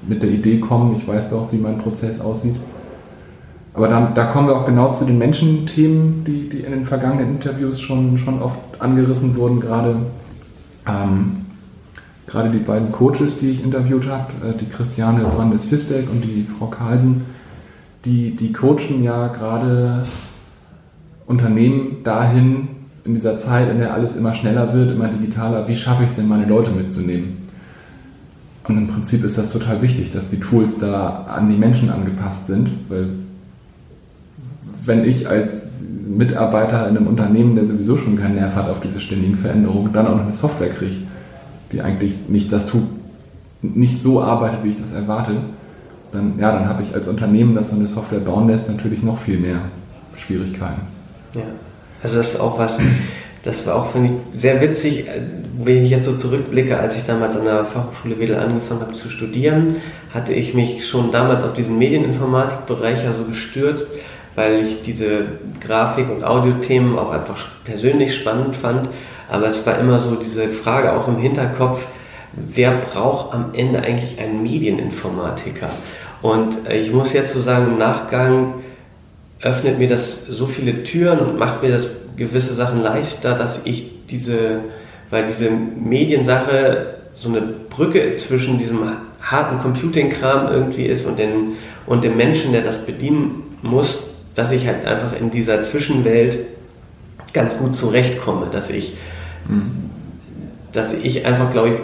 mit 0.06 0.22
der 0.22 0.30
Idee 0.30 0.58
kommen, 0.58 0.94
ich 0.94 1.06
weiß 1.06 1.30
doch, 1.30 1.52
wie 1.52 1.58
mein 1.58 1.78
Prozess 1.78 2.20
aussieht. 2.20 2.56
Aber 3.74 3.88
da, 3.88 4.12
da 4.14 4.26
kommen 4.26 4.48
wir 4.48 4.56
auch 4.56 4.66
genau 4.66 4.92
zu 4.92 5.04
den 5.04 5.18
Menschenthemen, 5.18 6.24
die, 6.24 6.48
die 6.48 6.60
in 6.60 6.70
den 6.70 6.84
vergangenen 6.84 7.30
Interviews 7.30 7.80
schon, 7.80 8.18
schon 8.18 8.40
oft 8.40 8.58
angerissen 8.78 9.36
wurden, 9.36 9.60
gerade 9.60 9.96
ähm, 10.86 11.43
gerade 12.26 12.50
die 12.50 12.59
beiden 12.59 12.90
Coaches, 12.93 13.37
die 13.37 13.50
ich 13.50 13.64
interviewt 13.64 14.07
habe, 14.09 14.33
äh, 14.47 14.59
die 14.59 14.66
Christiane 14.66 15.21
Brandes-Fisbeck 15.25 16.09
und 16.11 16.23
die 16.23 16.47
Frau 16.59 16.66
Carlsen, 16.66 17.23
die, 18.04 18.37
die 18.37 18.52
coachen 18.52 19.02
ja 19.02 19.28
gerade 19.28 20.07
Unternehmen 21.26 22.02
dahin, 22.04 22.69
in 23.04 23.14
dieser 23.14 23.37
Zeit, 23.37 23.71
in 23.71 23.78
der 23.78 23.93
alles 23.93 24.16
immer 24.16 24.33
schneller 24.33 24.73
wird, 24.73 24.90
immer 24.90 25.09
digitaler, 25.09 25.69
wie 25.69 25.76
schaffe 25.76 26.04
ich 26.04 26.11
es 26.11 26.16
denn, 26.16 26.28
meine 26.28 26.47
Leute 26.47 26.71
mitzunehmen? 26.71 27.45
Und 28.66 28.78
im 28.78 28.87
Prinzip 28.87 29.23
ist 29.25 29.37
das 29.37 29.50
total 29.50 29.83
wichtig, 29.83 30.11
dass 30.11 30.31
die 30.31 30.40
Tools 30.40 30.78
da 30.78 31.26
an 31.28 31.50
die 31.50 31.57
Menschen 31.57 31.90
angepasst 31.90 32.47
sind, 32.47 32.71
weil 32.88 33.11
wenn 34.83 35.04
ich 35.04 35.28
als 35.28 35.62
Mitarbeiter 36.07 36.88
in 36.88 36.97
einem 36.97 37.07
Unternehmen, 37.07 37.57
der 37.57 37.66
sowieso 37.66 37.97
schon 37.99 38.16
keinen 38.16 38.37
Nerv 38.37 38.54
hat 38.57 38.69
auf 38.69 38.81
diese 38.81 39.00
ständigen 39.00 39.37
Veränderungen, 39.37 39.93
dann 39.93 40.07
auch 40.07 40.16
noch 40.16 40.25
eine 40.25 40.35
Software 40.35 40.71
kriege, 40.71 41.03
die 41.75 41.81
eigentlich 41.83 42.14
nicht 42.28 42.52
das 42.52 42.66
tut, 42.66 42.85
nicht 43.62 44.00
so 44.02 44.23
arbeitet, 44.23 44.61
wie 44.62 44.71
ich 44.71 44.81
das 44.81 44.93
erwarte, 44.93 45.33
dann, 46.12 46.38
ja, 46.38 46.52
dann 46.52 46.69
habe 46.69 46.83
ich 46.83 46.95
als 46.95 47.09
Unternehmen, 47.09 47.54
das 47.54 47.71
so 47.71 47.76
eine 47.76 47.88
Software 47.88 48.21
bauen 48.21 48.49
lässt, 48.49 48.69
natürlich 48.69 49.02
noch 49.02 49.19
viel 49.19 49.38
mehr 49.38 49.61
Schwierigkeiten. 50.16 50.83
Ja, 51.35 51.43
also 52.02 52.19
das 52.19 52.35
ist 52.35 52.40
auch 52.40 52.59
was, 52.59 52.78
das 53.43 53.66
war 53.66 53.76
auch, 53.76 53.90
finde 53.90 54.11
ich, 54.11 54.40
sehr 54.40 54.61
witzig, 54.61 55.07
wenn 55.59 55.85
ich 55.85 55.90
jetzt 55.90 56.04
so 56.04 56.14
zurückblicke, 56.14 56.78
als 56.78 56.97
ich 56.97 57.04
damals 57.04 57.37
an 57.37 57.45
der 57.45 57.64
Fachhochschule 57.64 58.19
Wedel 58.19 58.37
angefangen 58.37 58.81
habe 58.81 58.93
zu 58.93 59.11
studieren, 59.11 59.76
hatte 60.12 60.33
ich 60.33 60.54
mich 60.54 60.87
schon 60.87 61.11
damals 61.11 61.43
auf 61.43 61.54
diesen 61.54 61.78
Medieninformatikbereich 61.78 63.07
also 63.07 63.25
gestürzt, 63.25 63.93
weil 64.37 64.61
ich 64.61 64.83
diese 64.83 65.26
Grafik- 65.61 66.11
und 66.11 66.25
Audiothemen 66.25 66.99
auch 66.99 67.11
einfach 67.11 67.37
persönlich 67.64 68.14
spannend 68.14 68.57
fand. 68.57 68.88
Aber 69.28 69.47
es 69.47 69.64
war 69.66 69.78
immer 69.78 69.99
so 69.99 70.14
diese 70.16 70.49
Frage 70.49 70.93
auch 70.93 71.09
im 71.09 71.16
Hinterkopf, 71.16 71.87
wer 72.33 72.73
braucht 72.73 73.35
am 73.35 73.50
Ende 73.54 73.81
eigentlich 73.81 74.19
einen 74.19 74.43
Medieninformatiker? 74.43 75.71
Und 76.23 76.69
äh, 76.69 76.78
ich 76.78 76.93
muss 76.93 77.12
jetzt 77.12 77.35
so 77.35 77.40
sagen, 77.40 77.66
im 77.73 77.78
Nachgang 77.78 78.54
öffnet 79.43 79.78
mir 79.78 79.88
das 79.88 80.26
so 80.26 80.47
viele 80.47 80.83
Türen 80.83 81.19
und 81.19 81.38
macht 81.38 81.62
mir 81.62 81.71
das 81.71 81.88
gewisse 82.16 82.54
Sachen 82.54 82.83
leichter, 82.83 83.35
dass 83.35 83.66
ich 83.66 84.07
diese, 84.09 84.61
weil 85.11 85.26
diese 85.26 85.50
Mediensache 85.50 86.95
so 87.14 87.28
eine 87.28 87.43
Brücke 87.43 88.16
zwischen 88.16 88.59
diesem 88.59 88.78
harten 89.21 89.59
Computing-Kram 89.59 90.50
irgendwie 90.50 90.87
ist 90.87 91.07
und, 91.07 91.19
den, 91.19 91.57
und 91.87 92.04
dem 92.04 92.16
Menschen, 92.16 92.52
der 92.52 92.62
das 92.62 92.87
bedienen 92.87 93.43
muss, 93.62 93.99
dass 94.35 94.50
ich 94.50 94.66
halt 94.66 94.87
einfach 94.87 95.19
in 95.19 95.31
dieser 95.31 95.62
Zwischenwelt 95.62 96.38
ganz 97.33 97.59
gut 97.59 97.76
zurechtkomme, 97.76 98.47
dass 98.50 98.71
ich, 98.71 98.97
mhm. 99.48 99.90
dass 100.72 100.94
ich 100.94 101.26
einfach, 101.26 101.50
glaube 101.50 101.68
ich, 101.70 101.74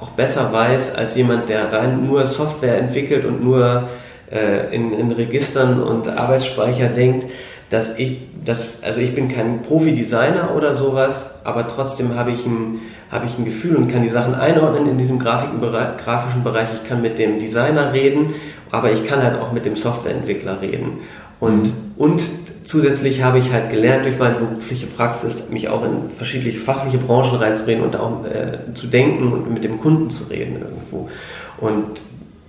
auch 0.00 0.10
besser 0.10 0.52
weiß 0.52 0.94
als 0.94 1.16
jemand, 1.16 1.48
der 1.48 1.72
rein 1.72 2.06
nur 2.06 2.26
Software 2.26 2.78
entwickelt 2.78 3.24
und 3.24 3.42
nur 3.42 3.88
äh, 4.30 4.74
in, 4.74 4.92
in 4.92 5.10
Registern 5.12 5.82
und 5.82 6.08
Arbeitsspeicher 6.08 6.88
denkt, 6.88 7.26
dass 7.70 7.98
ich, 7.98 8.18
das, 8.44 8.82
also 8.82 9.00
ich 9.00 9.14
bin 9.14 9.28
kein 9.28 9.62
Profi-Designer 9.62 10.54
oder 10.54 10.74
sowas, 10.74 11.40
aber 11.44 11.66
trotzdem 11.66 12.14
habe 12.14 12.30
ich, 12.30 12.46
ein, 12.46 12.80
habe 13.10 13.26
ich 13.26 13.38
ein 13.38 13.44
Gefühl 13.44 13.76
und 13.76 13.88
kann 13.88 14.02
die 14.02 14.08
Sachen 14.08 14.34
einordnen 14.34 14.88
in 14.88 14.98
diesem 14.98 15.18
grafischen 15.18 15.60
Bereich. 15.60 16.68
Ich 16.74 16.88
kann 16.88 17.02
mit 17.02 17.18
dem 17.18 17.38
Designer 17.38 17.92
reden, 17.92 18.34
aber 18.70 18.92
ich 18.92 19.06
kann 19.06 19.22
halt 19.22 19.40
auch 19.40 19.52
mit 19.52 19.64
dem 19.64 19.76
Softwareentwickler 19.76 20.60
reden. 20.60 20.98
Und, 21.40 21.64
mhm. 21.64 21.72
und 21.96 22.22
zusätzlich 22.66 23.22
habe 23.22 23.38
ich 23.38 23.52
halt 23.52 23.70
gelernt 23.70 24.04
durch 24.04 24.18
meine 24.18 24.36
berufliche 24.36 24.86
Praxis, 24.86 25.48
mich 25.50 25.68
auch 25.68 25.84
in 25.84 26.10
verschiedene 26.16 26.52
fachliche 26.58 26.98
Branchen 26.98 27.38
reinzureden 27.38 27.84
und 27.84 27.96
auch 27.96 28.24
äh, 28.24 28.74
zu 28.74 28.88
denken 28.88 29.32
und 29.32 29.54
mit 29.54 29.62
dem 29.62 29.80
Kunden 29.80 30.10
zu 30.10 30.24
reden 30.24 30.56
irgendwo. 30.56 31.08
Und 31.58 32.00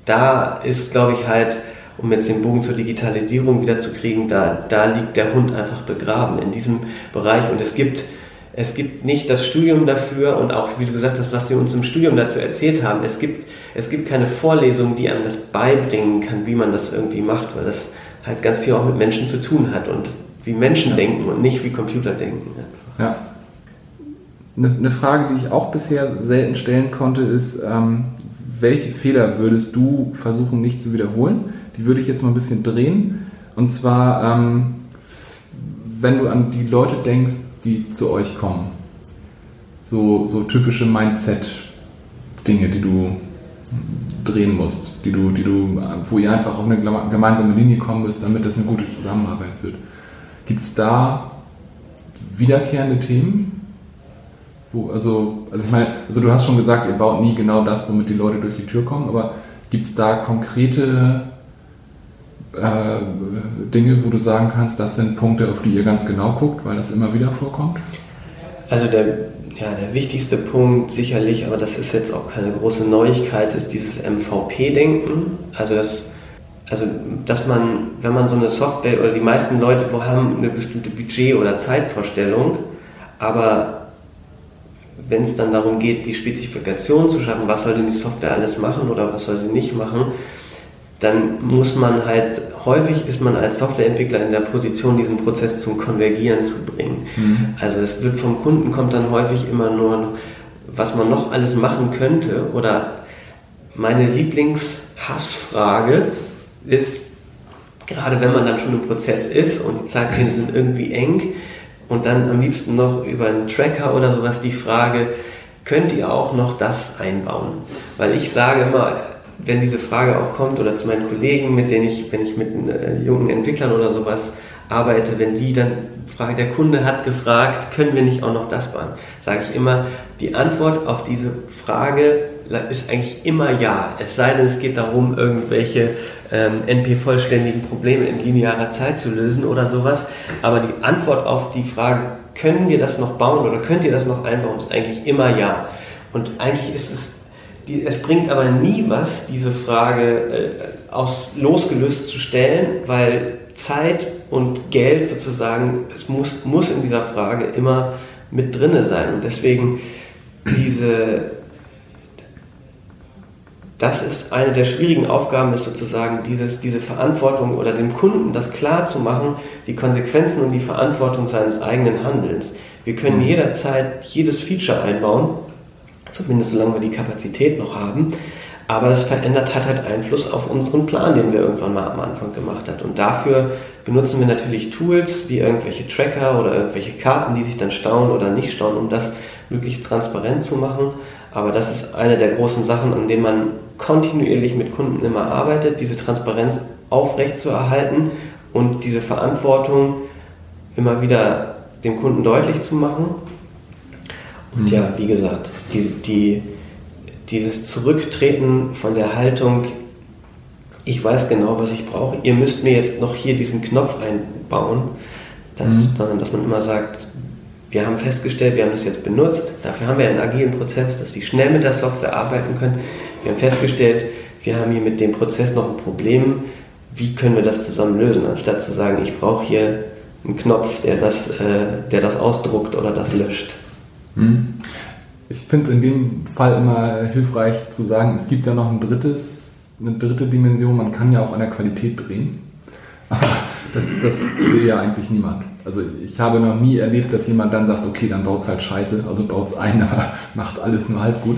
da 0.06 0.60
ist, 0.64 0.92
glaube 0.92 1.14
ich, 1.14 1.28
halt, 1.28 1.58
um 2.00 2.12
jetzt 2.12 2.28
den 2.28 2.42
Bogen 2.42 2.64
zur 2.64 2.76
Digitalisierung 2.76 3.62
wieder 3.62 3.78
zu 3.78 3.94
kriegen, 3.94 4.28
da, 4.28 4.66
da 4.68 4.86
liegt 4.86 5.18
der 5.18 5.34
Hund 5.36 5.54
einfach 5.54 5.82
begraben 5.82 6.40
in 6.40 6.52
diesem 6.52 6.80
Bereich. 7.14 7.50
Und 7.52 7.62
es 7.62 7.76
gibt, 7.76 8.02
es 8.54 8.74
gibt 8.74 9.06
nicht 9.06 9.30
das 9.30 9.46
Studium 9.46 9.86
dafür 9.86 10.38
und 10.38 10.52
auch, 10.52 10.80
wie 10.80 10.86
du 10.86 10.94
gesagt 10.94 11.20
hast, 11.20 11.32
was 11.32 11.48
sie 11.48 11.54
uns 11.54 11.76
im 11.76 11.84
Studium 11.84 12.16
dazu 12.16 12.40
erzählt 12.40 12.82
haben, 12.82 13.04
es 13.06 13.20
gibt, 13.20 13.48
es 13.76 13.92
gibt 13.92 14.10
keine 14.10 14.26
Vorlesung, 14.26 14.96
die 14.96 15.10
einem 15.10 15.24
das 15.24 15.38
beibringen 15.38 16.22
kann, 16.22 16.48
wie 16.48 16.56
man 16.56 16.72
das 16.72 16.92
irgendwie 16.92 17.22
macht, 17.22 17.56
weil 17.56 17.66
das 17.66 17.90
halt 18.28 18.42
ganz 18.42 18.60
viel 18.60 18.74
auch 18.74 18.86
mit 18.86 18.98
Menschen 18.98 19.28
zu 19.28 19.42
tun 19.42 19.74
hat 19.74 19.88
und 19.88 20.10
wie 20.44 20.54
Menschen 20.54 20.92
ja. 20.92 20.98
denken 20.98 21.26
und 21.26 21.42
nicht 21.42 21.64
wie 21.64 21.72
Computer 21.72 22.12
denken. 22.12 22.52
Ja. 23.00 23.16
Eine 24.58 24.92
Frage, 24.92 25.34
die 25.34 25.46
ich 25.46 25.52
auch 25.52 25.72
bisher 25.72 26.20
selten 26.20 26.56
stellen 26.56 26.90
konnte, 26.90 27.22
ist, 27.22 27.62
ähm, 27.64 28.06
welche 28.60 28.90
Fehler 28.90 29.38
würdest 29.38 29.76
du 29.76 30.12
versuchen 30.14 30.62
nicht 30.62 30.82
zu 30.82 30.94
wiederholen? 30.94 31.54
Die 31.78 31.86
würde 31.86 32.02
ich 32.02 32.08
jetzt 32.08 32.24
mal 32.24 32.30
ein 32.30 32.34
bisschen 32.34 32.64
drehen. 32.64 33.28
Und 33.56 33.72
zwar, 33.72 34.36
ähm, 34.36 34.76
wenn 36.00 36.18
du 36.18 36.28
an 36.28 36.50
die 36.52 36.68
Leute 36.68 36.96
denkst, 37.06 37.34
die 37.64 37.90
zu 37.92 38.10
euch 38.10 38.38
kommen. 38.38 38.72
So, 39.84 40.28
so 40.28 40.44
typische 40.44 40.86
Mindset-Dinge, 40.86 42.70
die 42.70 42.82
du 42.82 43.16
drehen 44.26 44.56
musst, 44.56 44.97
die 45.08 45.14
du, 45.14 45.32
die 45.32 45.44
du, 45.44 45.82
wo 46.10 46.18
ihr 46.20 46.32
einfach 46.32 46.58
auf 46.58 46.66
eine 46.66 46.78
gemeinsame 47.10 47.54
Linie 47.54 47.78
kommen 47.78 48.04
müsst, 48.04 48.22
damit 48.22 48.46
das 48.46 48.56
eine 48.56 48.64
gute 48.64 48.90
Zusammenarbeit 48.90 49.52
wird. 49.62 49.76
Gibt 50.46 50.64
es 50.64 50.76
da 50.76 51.32
wiederkehrende 52.36 53.00
Themen? 53.00 53.62
Wo, 54.74 54.92
also, 54.92 55.48
also 55.50 55.64
ich 55.64 55.72
meine, 55.72 55.88
also 56.08 56.20
du 56.20 56.32
hast 56.32 56.46
schon 56.46 56.58
gesagt, 56.58 56.88
ihr 56.88 56.94
baut 56.94 57.22
nie 57.22 57.34
genau 57.36 57.64
das, 57.64 57.90
womit 57.90 58.10
die 58.10 58.14
Leute 58.14 58.40
durch 58.40 58.56
die 58.56 58.66
Tür 58.66 58.84
kommen, 58.84 59.08
aber 59.08 59.36
gibt 59.70 59.88
es 59.88 59.96
da 59.96 60.18
konkrete 60.18 61.22
äh, 62.54 63.70
Dinge, 63.74 64.04
wo 64.04 64.10
du 64.10 64.18
sagen 64.18 64.52
kannst, 64.54 64.80
das 64.80 64.98
sind 64.98 65.16
Punkte, 65.16 65.50
auf 65.50 65.62
die 65.62 65.70
ihr 65.70 65.84
ganz 65.84 66.06
genau 66.06 66.34
guckt, 66.34 66.66
weil 66.66 66.76
das 66.76 66.92
immer 66.92 67.14
wieder 67.14 67.30
vorkommt? 67.30 67.78
Also 68.70 68.88
der, 68.88 69.06
ja, 69.60 69.72
der 69.72 69.94
wichtigste 69.94 70.38
Punkt 70.38 70.92
sicherlich, 70.92 71.46
aber 71.46 71.58
das 71.58 71.78
ist 71.78 71.94
jetzt 71.94 72.14
auch 72.14 72.32
keine 72.32 72.52
große 72.52 72.84
Neuigkeit, 72.84 73.56
ist 73.56 73.70
dieses 73.70 74.04
MVP-Denken. 74.04 75.38
Also 75.56 75.76
das, 75.76 76.14
also 76.70 76.86
dass 77.26 77.48
man, 77.48 77.90
wenn 78.02 78.14
man 78.14 78.30
so 78.30 78.36
eine 78.36 78.50
Software 78.50 79.00
oder 79.00 79.12
die 79.12 79.20
meisten 79.20 79.60
Leute 79.60 79.86
haben 80.06 80.38
eine 80.38 80.50
bestimmte 80.50 80.90
Budget- 80.90 81.36
oder 81.36 81.58
Zeitvorstellung, 81.58 82.60
aber 83.18 83.88
wenn 85.10 85.24
es 85.24 85.36
dann 85.36 85.52
darum 85.52 85.80
geht, 85.80 86.06
die 86.06 86.14
Spezifikation 86.14 87.10
zu 87.10 87.20
schaffen, 87.20 87.48
was 87.48 87.64
soll 87.64 87.74
denn 87.74 87.86
die 87.86 87.92
Software 87.92 88.34
alles 88.34 88.58
machen 88.58 88.90
oder 88.90 89.12
was 89.14 89.26
soll 89.26 89.38
sie 89.38 89.48
nicht 89.48 89.76
machen, 89.76 90.12
dann 91.00 91.46
muss 91.46 91.76
man 91.76 92.06
halt, 92.06 92.42
häufig 92.66 93.08
ist 93.08 93.22
man 93.22 93.36
als 93.36 93.60
Softwareentwickler 93.60 94.26
in 94.26 94.32
der 94.32 94.40
Position, 94.40 94.98
diesen 94.98 95.24
Prozess 95.24 95.62
zum 95.62 95.78
Konvergieren 95.78 96.44
zu 96.44 96.66
bringen. 96.66 97.06
Mhm. 97.16 97.56
Also 97.60 97.80
es 97.80 98.02
wird 98.02 98.20
vom 98.20 98.42
Kunden 98.42 98.72
kommt 98.72 98.94
dann 98.94 99.12
häufig 99.12 99.48
immer 99.50 99.70
nur, 99.70 100.18
was 100.68 100.96
man 100.96 101.10
noch 101.10 101.32
alles 101.32 101.56
machen 101.56 101.92
könnte 101.92 102.50
oder 102.54 103.04
meine 103.76 104.10
Lieblingshassfrage 104.10 106.08
ist, 106.66 107.18
gerade 107.86 108.20
wenn 108.20 108.34
man 108.34 108.46
dann 108.46 108.58
schon 108.58 108.74
im 108.74 108.88
Prozess 108.88 109.28
ist 109.28 109.62
und 109.62 109.84
die 109.84 109.86
Zeitpläne 109.86 110.32
sind 110.32 110.56
irgendwie 110.56 110.94
eng, 110.94 111.34
und 111.90 112.06
dann 112.06 112.30
am 112.30 112.42
liebsten 112.42 112.76
noch 112.76 113.06
über 113.06 113.28
einen 113.28 113.48
Tracker 113.48 113.94
oder 113.94 114.12
sowas 114.12 114.42
die 114.42 114.52
Frage, 114.52 115.10
könnt 115.64 115.94
ihr 115.94 116.12
auch 116.12 116.34
noch 116.34 116.58
das 116.58 117.00
einbauen? 117.00 117.62
Weil 117.98 118.16
ich 118.16 118.32
sage 118.32 118.62
immer, 118.62 119.00
wenn 119.40 119.62
diese 119.62 119.78
Frage 119.78 120.18
auch 120.18 120.34
kommt 120.36 120.60
oder 120.60 120.76
zu 120.76 120.88
meinen 120.88 121.08
Kollegen, 121.08 121.56
mit 121.56 121.72
denen 121.72 121.88
ich, 121.88 122.12
wenn 122.12 122.26
ich 122.26 122.38
mit 122.38 122.50
äh, 122.70 123.02
jungen 123.04 123.30
Entwicklern 123.30 123.72
oder 123.72 123.92
sowas 123.92 124.34
arbeite, 124.70 125.18
wenn 125.18 125.36
die 125.36 125.54
dann 125.54 125.72
fragen, 126.16 126.36
der 126.36 126.50
Kunde 126.52 126.84
hat 126.84 127.06
gefragt, 127.06 127.76
können 127.76 127.96
wir 127.96 128.02
nicht 128.02 128.24
auch 128.24 128.34
noch 128.34 128.50
das 128.50 128.74
bauen? 128.74 128.90
Sage 129.24 129.42
ich 129.50 129.56
immer, 129.56 129.88
die 130.20 130.36
Antwort 130.36 130.88
auf 130.88 131.04
diese 131.04 131.32
Frage 131.50 132.30
ist 132.70 132.90
eigentlich 132.90 133.26
immer 133.26 133.52
ja. 133.52 133.94
Es 134.00 134.16
sei 134.16 134.34
denn, 134.34 134.46
es 134.46 134.60
geht 134.60 134.78
darum, 134.78 135.18
irgendwelche 135.18 135.92
ähm, 136.32 136.62
NP-vollständigen 136.66 137.64
Probleme 137.64 138.06
in 138.06 138.24
linearer 138.24 138.72
Zeit 138.72 139.00
zu 139.00 139.10
lösen 139.10 139.46
oder 139.46 139.68
sowas. 139.68 140.08
Aber 140.42 140.62
die 140.62 140.84
Antwort 140.84 141.28
auf 141.28 141.52
die 141.52 141.64
Frage, 141.64 142.00
können 142.36 142.70
wir 142.70 142.78
das 142.78 143.00
noch 143.00 143.18
bauen 143.18 143.48
oder 143.48 143.60
könnt 143.60 143.84
ihr 143.84 143.92
das 143.92 144.06
noch 144.06 144.24
einbauen, 144.24 144.60
ist 144.60 144.72
eigentlich 144.72 145.06
immer 145.08 145.38
ja. 145.38 145.68
Und 146.14 146.32
eigentlich 146.38 146.74
ist 146.74 146.94
es, 146.94 147.16
die, 147.68 147.86
es 147.86 148.02
bringt 148.02 148.30
aber 148.30 148.46
nie 148.46 148.86
was, 148.88 149.28
diese 149.28 149.52
Frage 149.52 150.04
äh, 150.90 150.94
aus, 150.94 151.32
losgelöst 151.38 152.10
zu 152.10 152.20
stellen, 152.20 152.82
weil 152.86 153.34
Zeit 153.56 154.08
und 154.30 154.72
Geld 154.72 155.10
sozusagen, 155.10 155.86
es 155.96 156.10
muss, 156.10 156.46
muss 156.46 156.70
in 156.70 156.82
dieser 156.82 157.04
Frage 157.04 157.46
immer 157.46 157.94
mit 158.32 158.58
drinne 158.58 158.84
sein. 158.84 159.16
Und 159.16 159.24
deswegen 159.24 159.80
diese 160.46 161.38
das 163.78 164.02
ist 164.02 164.34
eine 164.34 164.54
der 164.54 164.66
schwierigen 164.66 165.06
Aufgaben, 165.06 165.54
ist 165.54 165.66
sozusagen 165.66 166.24
dieses, 166.24 166.60
diese 166.60 166.80
Verantwortung 166.80 167.58
oder 167.58 167.74
dem 167.74 167.94
Kunden 167.94 168.34
das 168.34 168.52
klar 168.52 168.86
zu 168.86 169.00
machen, 169.00 169.36
die 169.68 169.76
Konsequenzen 169.76 170.44
und 170.44 170.52
die 170.52 170.60
Verantwortung 170.60 171.30
seines 171.30 171.62
eigenen 171.62 172.04
Handelns. 172.04 172.56
Wir 172.86 172.96
können 172.96 173.18
mhm. 173.18 173.28
jederzeit 173.28 174.04
jedes 174.06 174.40
Feature 174.40 174.82
einbauen, 174.82 175.38
zumindest 176.12 176.52
solange 176.52 176.74
wir 176.74 176.82
die 176.82 176.96
Kapazität 176.96 177.60
noch 177.60 177.76
haben, 177.76 178.14
aber 178.68 178.90
das 178.90 179.04
verändert 179.04 179.56
hat 179.56 179.66
halt 179.66 179.86
Einfluss 179.88 180.32
auf 180.32 180.50
unseren 180.50 180.86
Plan, 180.86 181.16
den 181.16 181.32
wir 181.32 181.40
irgendwann 181.40 181.74
mal 181.74 181.90
am 181.90 182.00
Anfang 182.02 182.34
gemacht 182.34 182.68
haben. 182.68 182.82
Und 182.82 183.00
dafür 183.00 183.52
benutzen 183.86 184.20
wir 184.20 184.28
natürlich 184.28 184.72
Tools 184.72 185.30
wie 185.30 185.40
irgendwelche 185.40 185.88
Tracker 185.88 186.38
oder 186.38 186.54
irgendwelche 186.54 186.92
Karten, 186.98 187.36
die 187.36 187.44
sich 187.44 187.56
dann 187.56 187.72
stauen 187.72 188.12
oder 188.12 188.30
nicht 188.32 188.52
stauen, 188.52 188.76
um 188.76 188.90
das 188.90 189.14
möglichst 189.50 189.86
transparent 189.86 190.44
zu 190.44 190.58
machen. 190.58 190.92
Aber 191.32 191.54
das 191.54 191.72
ist 191.74 191.96
eine 191.96 192.18
der 192.18 192.32
großen 192.32 192.66
Sachen, 192.66 192.94
an 192.94 193.08
denen 193.08 193.24
man 193.24 193.48
kontinuierlich 193.78 194.56
mit 194.56 194.76
Kunden 194.76 195.06
immer 195.06 195.32
arbeitet, 195.32 195.80
diese 195.80 195.96
Transparenz 195.96 196.62
aufrechtzuerhalten 196.90 198.12
und 198.52 198.84
diese 198.84 199.02
Verantwortung 199.02 199.96
immer 200.76 201.02
wieder 201.02 201.56
dem 201.84 202.02
Kunden 202.02 202.24
deutlich 202.24 202.62
zu 202.62 202.76
machen. 202.76 203.16
Und 204.58 204.66
mhm. 204.66 204.74
ja, 204.74 204.94
wie 204.98 205.08
gesagt, 205.08 205.50
die, 205.74 205.82
die, 206.06 206.42
dieses 207.30 207.68
Zurücktreten 207.68 208.74
von 208.74 208.96
der 208.96 209.16
Haltung, 209.16 209.66
ich 210.86 211.04
weiß 211.04 211.30
genau, 211.30 211.60
was 211.60 211.72
ich 211.72 211.86
brauche, 211.86 212.18
ihr 212.24 212.34
müsst 212.34 212.64
mir 212.64 212.74
jetzt 212.74 213.02
noch 213.02 213.16
hier 213.16 213.36
diesen 213.36 213.62
Knopf 213.62 213.96
einbauen, 214.02 214.90
das, 215.56 215.76
mhm. 215.76 215.90
sondern 215.98 216.20
dass 216.20 216.32
man 216.32 216.44
immer 216.44 216.62
sagt, 216.62 217.08
wir 217.70 217.86
haben 217.86 217.98
festgestellt, 217.98 218.56
wir 218.56 218.64
haben 218.64 218.72
das 218.72 218.86
jetzt 218.86 219.04
benutzt, 219.04 219.56
dafür 219.64 219.88
haben 219.88 220.00
wir 220.00 220.08
einen 220.08 220.20
agilen 220.20 220.52
Prozess, 220.52 221.00
dass 221.00 221.12
sie 221.12 221.22
schnell 221.22 221.50
mit 221.50 221.64
der 221.64 221.74
Software 221.74 222.16
arbeiten 222.16 222.58
können. 222.58 222.80
Wir 223.24 223.34
haben 223.34 223.40
festgestellt, 223.40 224.06
wir 224.44 224.58
haben 224.58 224.72
hier 224.72 224.82
mit 224.82 225.02
dem 225.02 225.12
Prozess 225.12 225.54
noch 225.54 225.70
ein 225.70 225.78
Problem, 225.78 226.46
wie 226.96 227.14
können 227.14 227.36
wir 227.36 227.44
das 227.44 227.66
zusammen 227.66 228.00
lösen, 228.00 228.26
anstatt 228.26 228.62
zu 228.62 228.72
sagen, 228.72 229.04
ich 229.04 229.20
brauche 229.20 229.46
hier 229.46 229.84
einen 230.24 230.38
Knopf, 230.38 230.82
der 230.82 230.96
das, 230.96 231.32
äh, 231.32 231.90
der 231.92 232.02
das 232.02 232.16
ausdruckt 232.16 232.76
oder 232.76 232.92
das 232.92 233.14
löscht. 233.14 233.54
Hm. 234.18 234.54
Ich 235.30 235.40
finde 235.40 235.68
es 235.68 235.76
in 235.76 235.82
dem 235.82 236.26
Fall 236.34 236.58
immer 236.58 237.04
hilfreich 237.12 237.70
zu 237.70 237.84
sagen, 237.84 238.16
es 238.16 238.28
gibt 238.28 238.48
ja 238.48 238.54
noch 238.54 238.70
ein 238.70 238.80
drittes, 238.80 239.72
eine 239.80 239.92
dritte 239.92 240.26
Dimension, 240.26 240.78
man 240.78 240.92
kann 240.92 241.12
ja 241.12 241.22
auch 241.22 241.34
an 241.34 241.40
der 241.40 241.50
Qualität 241.50 242.00
drehen. 242.08 242.40
Aber 243.10 243.28
das, 243.74 243.84
das 244.02 244.22
will 244.52 244.66
ja 244.66 244.80
eigentlich 244.80 245.10
niemand. 245.10 245.44
Also 245.66 245.82
ich 246.04 246.20
habe 246.20 246.40
noch 246.40 246.60
nie 246.60 246.78
erlebt, 246.78 247.12
dass 247.12 247.28
jemand 247.28 247.54
dann 247.54 247.66
sagt, 247.66 247.86
okay, 247.86 248.08
dann 248.08 248.24
baut 248.24 248.40
es 248.40 248.48
halt 248.48 248.62
scheiße, 248.62 249.04
also 249.08 249.26
baut 249.26 249.48
es 249.48 249.58
ein, 249.58 249.82
aber 249.92 250.14
macht 250.34 250.60
alles 250.60 250.88
nur 250.88 251.02
halb 251.02 251.22
gut. 251.22 251.38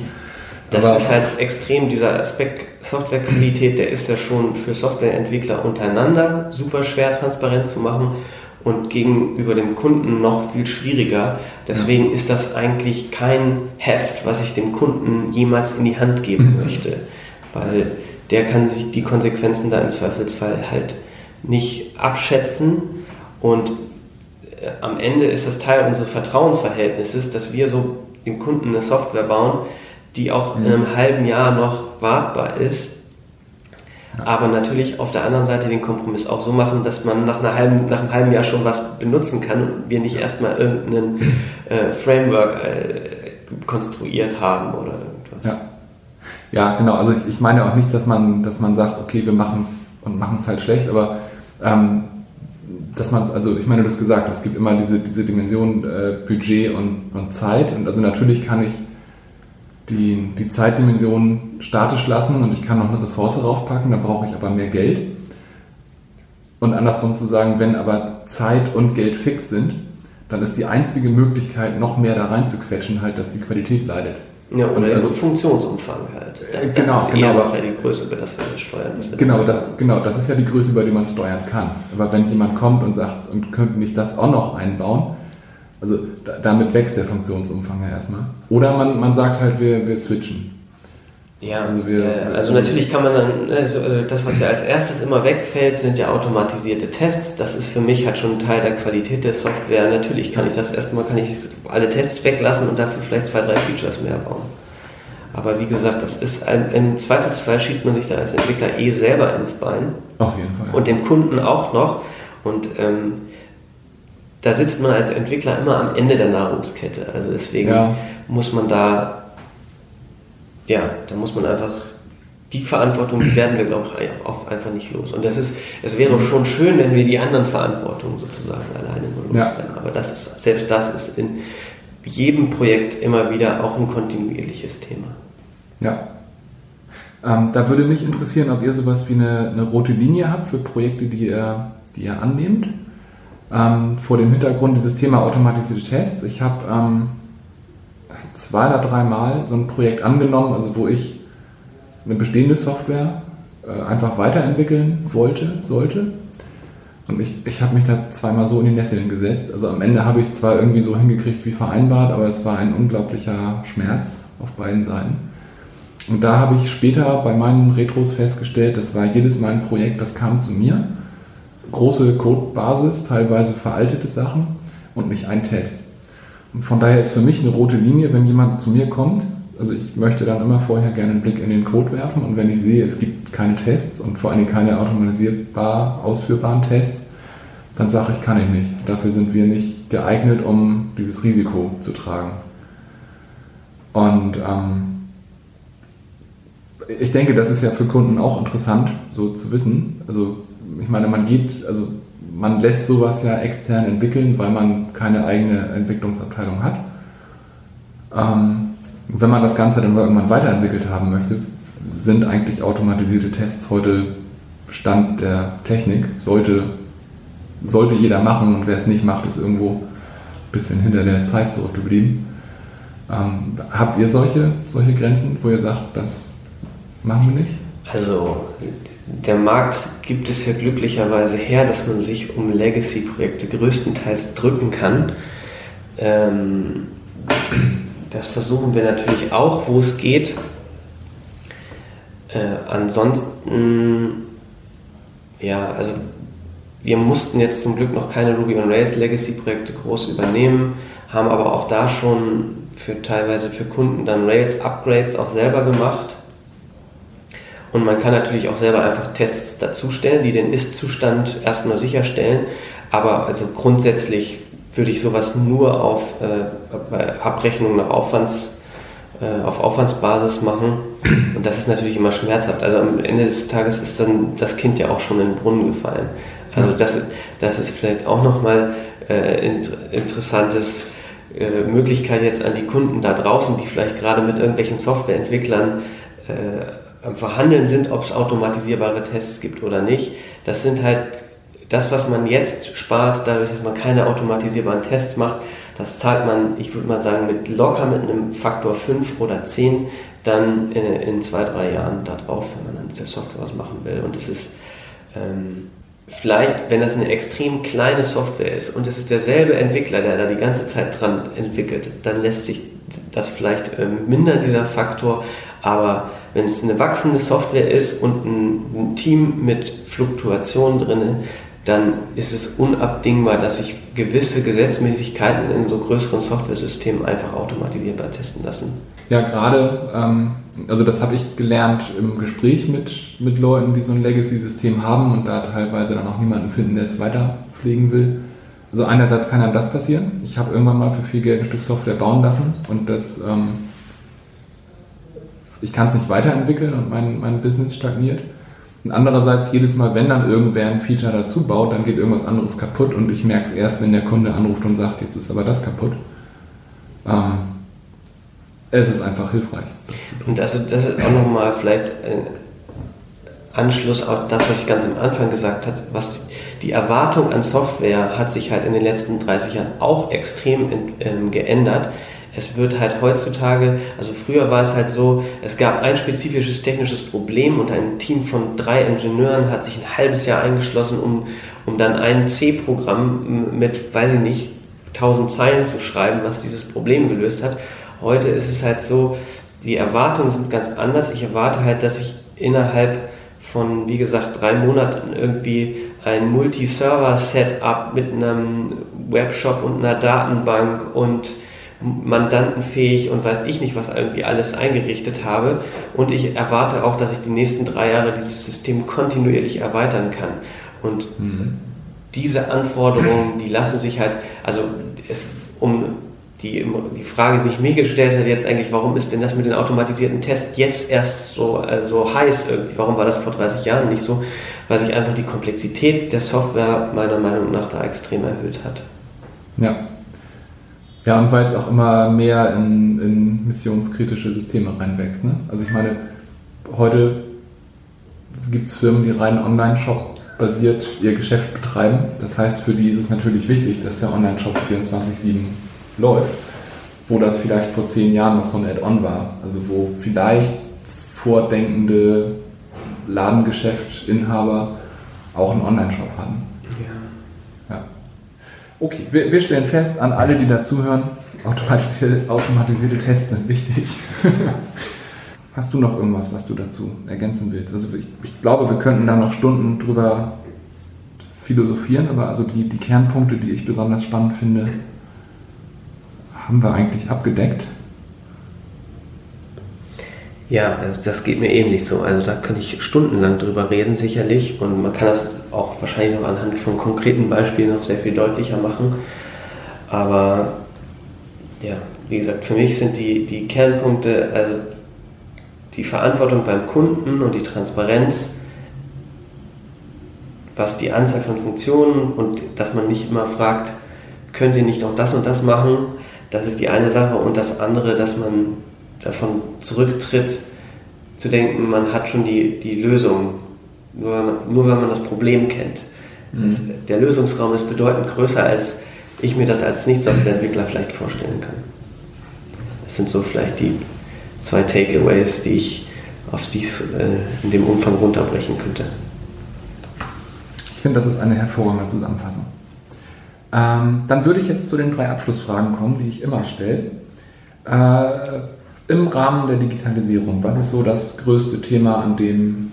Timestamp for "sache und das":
506.90-507.60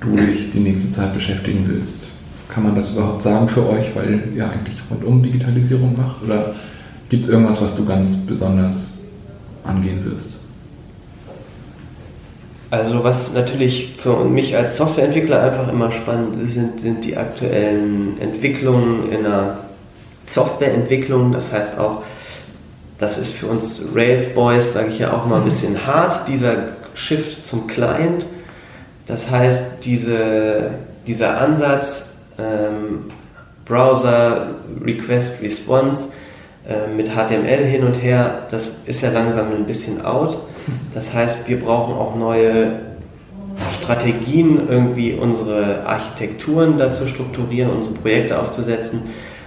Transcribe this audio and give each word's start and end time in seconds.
du 0.00 0.16
dich 0.16 0.50
die 0.52 0.58
nächste 0.58 0.90
Zeit 0.90 1.14
beschäftigen 1.14 1.64
willst? 1.68 2.08
Kann 2.48 2.64
man 2.64 2.74
das 2.74 2.92
überhaupt 2.92 3.22
sagen 3.22 3.48
für 3.48 3.66
euch, 3.68 3.94
weil 3.94 4.20
ihr 4.34 4.44
eigentlich 4.44 4.76
rundum 4.90 5.22
Digitalisierung 5.22 5.96
macht? 5.96 6.22
Oder 6.24 6.54
gibt 7.08 7.24
es 7.24 7.30
irgendwas, 7.30 7.62
was 7.62 7.76
du 7.76 7.84
ganz 7.84 8.16
besonders 8.26 8.94
angehen 9.62 10.04
wirst? 10.04 10.38
Also 12.70 13.04
was 13.04 13.32
natürlich 13.32 13.94
für 13.96 14.24
mich 14.24 14.56
als 14.56 14.76
Softwareentwickler 14.76 15.40
einfach 15.40 15.72
immer 15.72 15.92
spannend 15.92 16.36
ist, 16.36 16.54
sind, 16.54 16.80
sind 16.80 17.04
die 17.04 17.16
aktuellen 17.16 18.20
Entwicklungen 18.20 19.08
in 19.12 19.22
der 19.22 19.58
Softwareentwicklung, 20.26 21.30
das 21.30 21.52
heißt 21.52 21.78
auch, 21.78 22.02
das 22.98 23.18
ist 23.18 23.34
für 23.34 23.46
uns 23.46 23.88
Rails 23.94 24.34
Boys, 24.34 24.72
sage 24.72 24.88
ich 24.88 25.00
ja 25.00 25.12
auch 25.12 25.26
mal 25.26 25.38
ein 25.38 25.44
bisschen 25.44 25.86
hart, 25.86 26.28
dieser 26.28 26.54
Shift 26.94 27.44
zum 27.46 27.66
Client. 27.66 28.26
Das 29.06 29.30
heißt, 29.30 29.84
diese, 29.84 30.70
dieser 31.06 31.40
Ansatz 31.40 32.18
ähm, 32.38 33.06
Browser 33.64 34.48
Request 34.84 35.42
Response 35.42 36.12
äh, 36.68 36.86
mit 36.94 37.10
HTML 37.10 37.64
hin 37.64 37.84
und 37.84 37.94
her, 37.94 38.46
das 38.50 38.78
ist 38.86 39.02
ja 39.02 39.10
langsam 39.10 39.52
ein 39.52 39.66
bisschen 39.66 40.04
out. 40.04 40.38
Das 40.94 41.12
heißt, 41.12 41.48
wir 41.48 41.60
brauchen 41.60 41.94
auch 41.94 42.14
neue 42.14 42.78
Strategien, 43.82 44.68
irgendwie 44.68 45.12
unsere 45.12 45.86
Architekturen 45.86 46.78
dazu 46.78 47.06
strukturieren, 47.06 47.70
unsere 47.70 47.96
Projekte 47.96 48.38
aufzusetzen. 48.38 49.02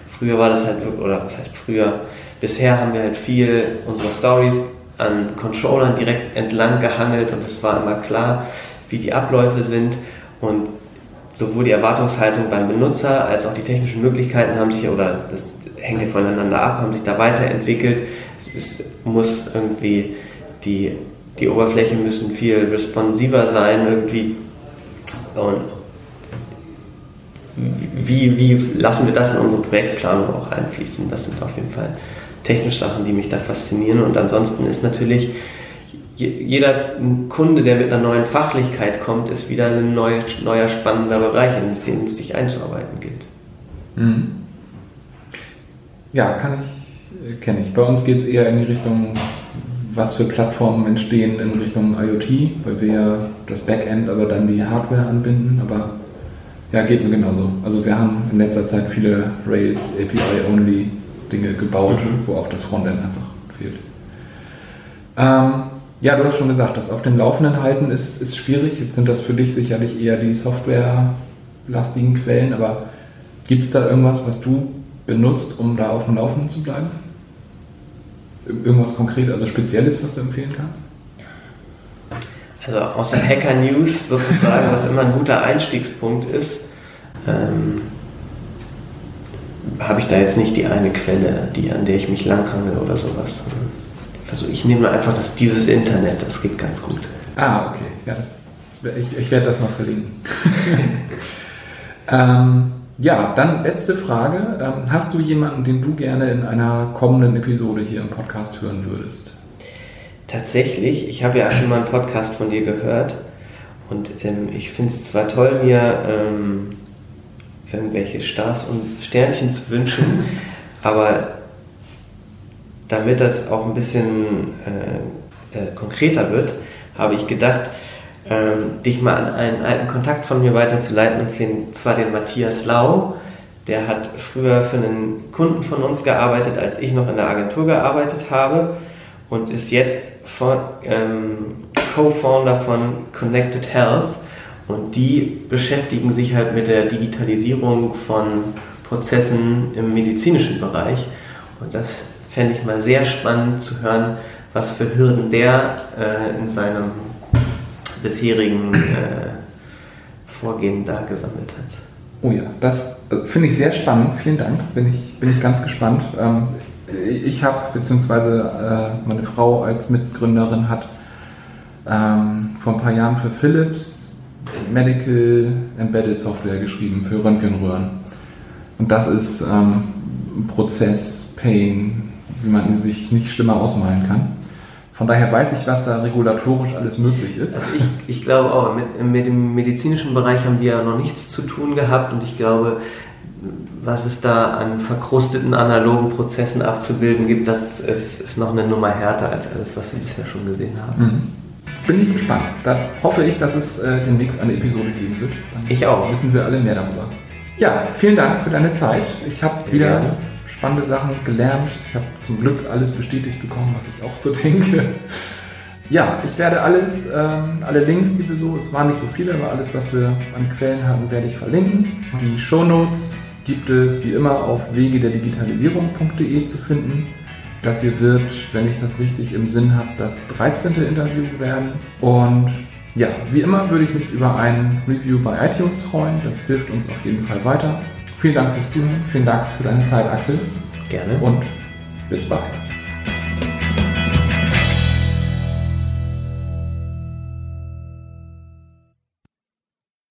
Früher 0.07 0.37
war 0.37 0.49
das 0.49 0.65
halt, 0.65 0.77
oder 0.99 1.25
was 1.25 1.37
heißt 1.37 1.55
früher, 1.55 2.01
bisher 2.41 2.79
haben 2.79 2.93
wir 2.93 3.01
halt 3.01 3.17
viel 3.17 3.79
unsere 3.85 4.09
Stories 4.09 4.55
an 4.97 5.35
Controllern 5.35 5.95
direkt 5.95 6.35
entlang 6.35 6.79
gehangelt 6.79 7.31
und 7.31 7.45
es 7.45 7.61
war 7.63 7.81
immer 7.81 7.95
klar, 7.95 8.47
wie 8.89 8.97
die 8.97 9.13
Abläufe 9.13 9.61
sind 9.61 9.97
und 10.41 10.69
sowohl 11.33 11.65
die 11.65 11.71
Erwartungshaltung 11.71 12.49
beim 12.49 12.67
Benutzer 12.67 13.27
als 13.27 13.45
auch 13.45 13.53
die 13.53 13.61
technischen 13.61 14.01
Möglichkeiten 14.01 14.59
haben 14.59 14.71
sich 14.71 14.89
oder 14.89 15.11
das 15.29 15.55
hängt 15.77 16.01
ja 16.01 16.07
voneinander 16.07 16.61
ab, 16.61 16.81
haben 16.81 16.93
sich 16.93 17.03
da 17.03 17.17
weiterentwickelt. 17.19 18.03
Es 18.57 18.83
muss 19.03 19.51
irgendwie 19.53 20.15
die, 20.65 20.93
die 21.37 21.47
Oberfläche 21.47 21.95
müssen 21.95 22.31
viel 22.31 22.69
responsiver 22.71 23.45
sein 23.45 23.87
irgendwie 23.87 24.35
und 25.35 25.61
wie, 27.55 28.37
wie 28.37 28.79
lassen 28.79 29.07
wir 29.07 29.13
das 29.13 29.35
in 29.35 29.41
unsere 29.41 29.61
Projektplanung 29.61 30.29
auch 30.33 30.51
einfließen? 30.51 31.09
Das 31.09 31.25
sind 31.25 31.41
auf 31.41 31.55
jeden 31.55 31.69
Fall 31.69 31.95
technische 32.47 32.79
Sachen, 32.79 33.05
die 33.05 33.11
mich 33.11 33.29
da 33.29 33.37
faszinieren. 33.37 34.01
Und 34.01 34.17
ansonsten 34.17 34.65
ist 34.65 34.83
natürlich 34.83 35.29
jeder 36.15 36.95
Kunde, 37.29 37.61
der 37.61 37.75
mit 37.75 37.91
einer 37.91 38.01
neuen 38.01 38.25
Fachlichkeit 38.25 39.03
kommt, 39.03 39.29
ist 39.29 39.49
wieder 39.49 39.67
ein 39.67 39.93
neuer, 39.93 40.23
neuer 40.43 40.67
spannender 40.67 41.19
Bereich, 41.19 41.53
in 41.57 41.71
den 41.85 42.05
es 42.05 42.17
sich 42.17 42.35
einzuarbeiten 42.35 42.99
gilt. 42.99 43.21
Mhm. 43.95 44.31
Ja, 46.13 46.33
kann 46.33 46.57
ich, 46.59 47.33
äh, 47.33 47.35
kenne 47.35 47.59
ich. 47.61 47.73
Bei 47.73 47.83
uns 47.83 48.03
geht 48.03 48.17
es 48.17 48.25
eher 48.25 48.49
in 48.49 48.59
die 48.59 48.63
Richtung, 48.63 49.13
was 49.93 50.15
für 50.15 50.23
Plattformen 50.23 50.87
entstehen 50.87 51.39
in 51.39 51.59
Richtung 51.59 51.95
IoT, 51.99 52.65
weil 52.65 52.81
wir 52.81 52.93
ja 52.93 53.17
das 53.45 53.59
Backend, 53.59 54.09
aber 54.09 54.25
dann 54.25 54.47
die 54.47 54.63
Hardware 54.63 55.05
anbinden. 55.05 55.61
Aber 55.63 55.91
ja, 56.71 56.83
geht 56.83 57.03
mir 57.03 57.11
genauso. 57.11 57.51
Also 57.63 57.85
wir 57.85 57.97
haben 57.97 58.23
in 58.31 58.39
letzter 58.39 58.65
Zeit 58.65 58.87
viele 58.89 59.31
Rails, 59.47 59.91
API-only 59.99 60.87
Dinge 61.31 61.53
gebaut, 61.53 61.97
mhm. 62.03 62.25
wo 62.25 62.35
auch 62.35 62.47
das 62.49 62.63
Frontend 62.63 62.99
einfach 62.99 63.21
fehlt. 63.57 63.75
Ähm, 65.17 65.63
ja, 65.99 66.15
du 66.15 66.25
hast 66.25 66.37
schon 66.37 66.47
gesagt, 66.47 66.77
das 66.77 66.91
auf 66.91 67.01
dem 67.01 67.17
Laufenden 67.17 67.61
halten 67.61 67.89
ist, 67.89 68.21
ist 68.21 68.37
schwierig. 68.37 68.79
Jetzt 68.79 68.95
sind 68.95 69.09
das 69.09 69.21
für 69.21 69.33
dich 69.33 69.55
sicherlich 69.55 69.99
eher 69.99 70.17
die 70.17 70.33
softwarelastigen 70.33 72.23
Quellen, 72.23 72.53
aber 72.53 72.83
gibt 73.47 73.63
es 73.63 73.71
da 73.71 73.89
irgendwas, 73.89 74.25
was 74.27 74.39
du 74.41 74.73
benutzt, 75.07 75.59
um 75.59 75.75
da 75.75 75.89
auf 75.89 76.05
dem 76.05 76.15
Laufenden 76.15 76.49
zu 76.49 76.61
bleiben? 76.61 76.87
Irgendwas 78.45 78.95
konkret, 78.95 79.29
also 79.29 79.47
Spezielles, 79.47 80.03
was 80.03 80.15
du 80.15 80.21
empfehlen 80.21 80.53
kannst? 80.55 80.79
Also 82.65 82.79
außer 82.79 83.17
Hacker 83.17 83.55
News 83.55 84.09
sozusagen, 84.09 84.71
was 84.71 84.85
immer 84.85 85.01
ein 85.01 85.13
guter 85.13 85.41
Einstiegspunkt 85.41 86.29
ist, 86.29 86.65
ähm, 87.25 87.81
habe 89.79 89.99
ich 89.99 90.07
da 90.07 90.17
jetzt 90.17 90.37
nicht 90.37 90.55
die 90.55 90.65
eine 90.65 90.89
Quelle, 90.89 91.49
die, 91.55 91.71
an 91.71 91.85
der 91.85 91.95
ich 91.95 92.09
mich 92.09 92.25
langhange 92.25 92.71
oder 92.73 92.97
sowas. 92.97 93.45
Also 94.29 94.47
ich 94.47 94.65
nehme 94.65 94.89
einfach 94.89 95.13
das, 95.13 95.35
dieses 95.35 95.67
Internet, 95.67 96.21
das 96.21 96.41
geht 96.41 96.57
ganz 96.57 96.81
gut. 96.81 97.01
Ah, 97.35 97.67
okay. 97.69 97.85
Ja, 98.05 98.15
das, 98.15 98.95
ich, 98.97 99.17
ich 99.17 99.31
werde 99.31 99.45
das 99.47 99.59
mal 99.59 99.69
verlinken. 99.69 100.21
ähm, 102.11 102.71
ja, 102.97 103.33
dann 103.35 103.63
letzte 103.63 103.95
Frage. 103.95 104.59
Ähm, 104.59 104.91
hast 104.91 105.13
du 105.13 105.19
jemanden, 105.19 105.63
den 105.63 105.81
du 105.81 105.93
gerne 105.93 106.31
in 106.31 106.45
einer 106.45 106.91
kommenden 106.95 107.35
Episode 107.35 107.81
hier 107.81 108.01
im 108.01 108.09
Podcast 108.09 108.61
hören 108.61 108.85
würdest? 108.89 109.31
Tatsächlich, 110.27 111.07
ich 111.07 111.23
habe 111.23 111.39
ja 111.39 111.51
schon 111.51 111.69
mal 111.69 111.77
einen 111.77 111.85
Podcast 111.85 112.35
von 112.35 112.49
dir 112.49 112.65
gehört 112.65 113.15
und 113.89 114.09
ähm, 114.25 114.49
ich 114.51 114.71
finde 114.71 114.93
es 114.93 115.11
zwar 115.11 115.27
toll, 115.29 115.61
mir 115.63 115.79
ähm, 116.09 116.69
irgendwelche 117.71 118.21
Stars 118.21 118.65
und 118.65 119.03
Sternchen 119.03 119.51
zu 119.51 119.69
wünschen, 119.69 120.25
aber 120.83 121.31
damit 122.87 123.19
das 123.19 123.51
auch 123.51 123.65
ein 123.65 123.73
bisschen 123.73 124.53
äh, 124.65 125.57
äh, 125.57 125.75
konkreter 125.75 126.31
wird, 126.31 126.53
habe 126.97 127.15
ich 127.15 127.27
gedacht, 127.27 127.69
ähm, 128.29 128.81
dich 128.83 129.01
mal 129.01 129.15
an 129.15 129.33
einen 129.33 129.65
alten 129.65 129.87
Kontakt 129.87 130.25
von 130.25 130.41
mir 130.41 130.53
weiterzuleiten, 130.53 131.21
und 131.21 131.75
zwar 131.75 131.95
den 131.95 132.11
Matthias 132.11 132.65
Lau. 132.65 133.15
Der 133.67 133.87
hat 133.87 134.07
früher 134.07 134.63
für 134.63 134.77
einen 134.77 135.31
Kunden 135.31 135.61
von 135.61 135.83
uns 135.83 136.03
gearbeitet, 136.03 136.57
als 136.57 136.79
ich 136.79 136.93
noch 136.93 137.09
in 137.09 137.17
der 137.17 137.29
Agentur 137.29 137.65
gearbeitet 137.65 138.27
habe 138.31 138.77
und 139.29 139.49
ist 139.49 139.71
jetzt 139.71 140.13
ähm, 140.85 141.65
Co-Founder 141.95 142.55
von 142.55 143.11
Connected 143.11 143.73
Health. 143.73 144.09
Und 144.67 144.95
die 144.95 145.41
beschäftigen 145.49 146.11
sich 146.11 146.35
halt 146.35 146.53
mit 146.53 146.67
der 146.67 146.85
Digitalisierung 146.85 147.93
von 147.93 148.43
Prozessen 148.83 149.73
im 149.75 149.93
medizinischen 149.93 150.59
Bereich. 150.59 151.05
Und 151.59 151.73
das 151.73 152.03
fände 152.29 152.53
ich 152.53 152.65
mal 152.65 152.81
sehr 152.81 153.05
spannend 153.05 153.61
zu 153.63 153.81
hören, 153.81 154.17
was 154.53 154.71
für 154.71 154.97
Hürden 154.97 155.29
der 155.29 155.81
äh, 155.97 156.37
in 156.39 156.49
seinem 156.49 156.91
bisherigen 158.03 158.73
äh, 158.73 158.77
Vorgehen 160.27 160.85
da 160.85 161.01
gesammelt 161.01 161.53
hat. 161.57 161.77
Oh 162.21 162.31
ja, 162.31 162.43
das 162.59 162.99
äh, 163.09 163.25
finde 163.25 163.47
ich 163.47 163.57
sehr 163.57 163.71
spannend. 163.71 164.15
Vielen 164.21 164.37
Dank. 164.37 164.73
Bin 164.73 164.87
ich, 164.89 165.19
bin 165.19 165.29
ich 165.29 165.41
ganz 165.41 165.63
gespannt. 165.63 166.03
Ähm, 166.19 166.47
ich 167.05 167.43
habe, 167.43 167.61
beziehungsweise 167.73 168.39
äh, 169.05 169.09
meine 169.09 169.23
Frau 169.23 169.63
als 169.63 169.89
Mitgründerin 169.89 170.69
hat 170.69 170.85
ähm, 171.89 172.55
vor 172.63 172.73
ein 172.73 172.79
paar 172.79 172.93
Jahren 172.93 173.17
für 173.17 173.29
Philips 173.29 173.96
Medical 174.71 175.53
Embedded 175.77 176.19
Software 176.19 176.59
geschrieben 176.59 177.05
für 177.07 177.23
Röntgenröhren. 177.23 177.89
Und 178.77 178.91
das 178.91 179.07
ist 179.07 179.41
ähm, 179.41 179.83
ein 180.37 180.47
Prozess, 180.47 181.33
Pain, 181.35 182.03
wie 182.41 182.49
man 182.49 182.77
sich 182.77 183.11
nicht 183.11 183.31
schlimmer 183.31 183.55
ausmalen 183.55 184.07
kann. 184.07 184.27
Von 184.93 185.05
daher 185.05 185.31
weiß 185.31 185.53
ich, 185.53 185.67
was 185.67 185.85
da 185.85 186.01
regulatorisch 186.01 186.73
alles 186.73 186.97
möglich 186.97 187.37
ist. 187.37 187.55
Also 187.55 187.67
ich, 187.77 187.87
ich 188.07 188.21
glaube 188.23 188.51
auch, 188.51 188.75
mit, 188.75 189.03
mit 189.03 189.27
dem 189.27 189.53
medizinischen 189.53 190.15
Bereich 190.15 190.43
haben 190.43 190.59
wir 190.59 190.71
ja 190.71 190.83
noch 190.83 190.97
nichts 190.97 191.31
zu 191.31 191.43
tun 191.43 191.75
gehabt 191.75 192.13
und 192.13 192.23
ich 192.23 192.35
glaube, 192.35 192.81
was 193.83 194.05
es 194.05 194.21
da 194.21 194.55
an 194.57 194.79
verkrusteten 194.79 195.53
analogen 195.53 196.09
Prozessen 196.09 196.63
abzubilden 196.63 197.27
gibt, 197.27 197.47
das 197.47 197.79
ist, 197.79 198.21
ist 198.21 198.37
noch 198.39 198.51
eine 198.51 198.67
Nummer 198.67 198.89
härter 198.89 199.31
als 199.31 199.47
alles, 199.53 199.77
was 199.77 199.93
wir 199.93 199.99
bisher 199.99 200.25
schon 200.25 200.45
gesehen 200.47 200.73
haben. 200.81 201.03
Mhm. 201.03 201.21
Bin 201.85 202.01
ich 202.01 202.11
gespannt. 202.11 202.43
Da 202.63 202.77
hoffe 203.01 203.23
ich, 203.23 203.37
dass 203.37 203.55
es 203.55 203.79
äh, 203.79 204.01
demnächst 204.03 204.41
eine 204.41 204.53
Episode 204.53 204.91
geben 204.91 205.19
wird. 205.19 205.31
Dann 205.53 205.63
ich 205.69 205.85
auch. 205.85 206.11
Wissen 206.11 206.33
wir 206.33 206.45
alle 206.45 206.59
mehr 206.59 206.75
darüber. 206.75 207.09
Ja, 207.57 207.87
vielen 207.93 208.15
dank 208.15 208.43
für 208.43 208.49
deine 208.49 208.73
Zeit. 208.73 209.03
Ich 209.27 209.41
habe 209.41 209.71
wieder 209.71 210.01
gerne 210.01 210.17
spannende 210.47 210.83
Sachen 210.83 211.15
gelernt. 211.23 211.69
Ich 211.87 211.95
habe 211.95 212.05
zum 212.23 212.39
Glück 212.39 212.59
alles 212.69 212.91
bestätigt 212.91 213.39
bekommen, 213.41 213.75
was 213.77 213.87
ich 213.87 214.03
auch 214.03 214.15
so 214.15 214.33
denke. 214.43 214.83
Ja, 215.89 216.21
ich 216.25 216.37
werde 216.37 216.61
alles, 216.61 217.05
ähm, 217.05 217.59
alle 217.65 217.85
Links, 217.85 218.13
die 218.15 218.27
wir 218.27 218.35
so, 218.35 218.57
es 218.57 218.73
waren 218.73 218.87
nicht 218.87 218.99
so 218.99 219.07
viele, 219.07 219.35
aber 219.35 219.51
alles, 219.51 219.73
was 219.73 219.93
wir 219.93 220.17
an 220.35 220.49
Quellen 220.57 220.85
hatten, 220.85 221.09
werde 221.09 221.27
ich 221.27 221.37
verlinken. 221.37 222.03
Die 222.19 222.37
Shownotes 222.37 223.31
gibt 223.45 223.69
es 223.69 224.03
wie 224.03 224.11
immer 224.11 224.43
auf 224.43 224.75
wegederdigitalisierung.de 224.75 226.47
zu 226.47 226.57
finden. 226.57 227.07
Das 227.67 227.81
hier 227.81 227.99
wird, 227.99 228.31
wenn 228.53 228.65
ich 228.65 228.79
das 228.79 228.97
richtig 228.97 229.33
im 229.33 229.45
Sinn 229.45 229.75
habe, 229.75 229.89
das 229.97 230.17
13. 230.37 230.73
Interview 230.87 231.25
werden. 231.37 231.73
Und 231.99 232.49
ja, 232.95 233.09
wie 233.29 233.41
immer 233.41 233.69
würde 233.69 233.83
ich 233.83 233.93
mich 233.93 234.09
über 234.09 234.37
ein 234.37 234.81
Review 234.87 235.19
bei 235.19 235.47
iTunes 235.47 235.81
freuen. 235.81 236.15
Das 236.23 236.45
hilft 236.45 236.69
uns 236.69 236.87
auf 236.87 237.03
jeden 237.03 237.27
Fall 237.27 237.43
weiter. 237.43 237.81
Vielen 238.19 238.35
Dank 238.35 238.53
fürs 238.53 238.71
Zuhören. 238.71 239.03
Vielen 239.11 239.25
Dank 239.25 239.47
für 239.57 239.65
deine 239.65 239.85
Zeit, 239.85 240.05
Axel. 240.05 240.39
Gerne. 240.87 241.17
Und 241.17 241.43
bis 242.09 242.23
bald. 242.23 242.66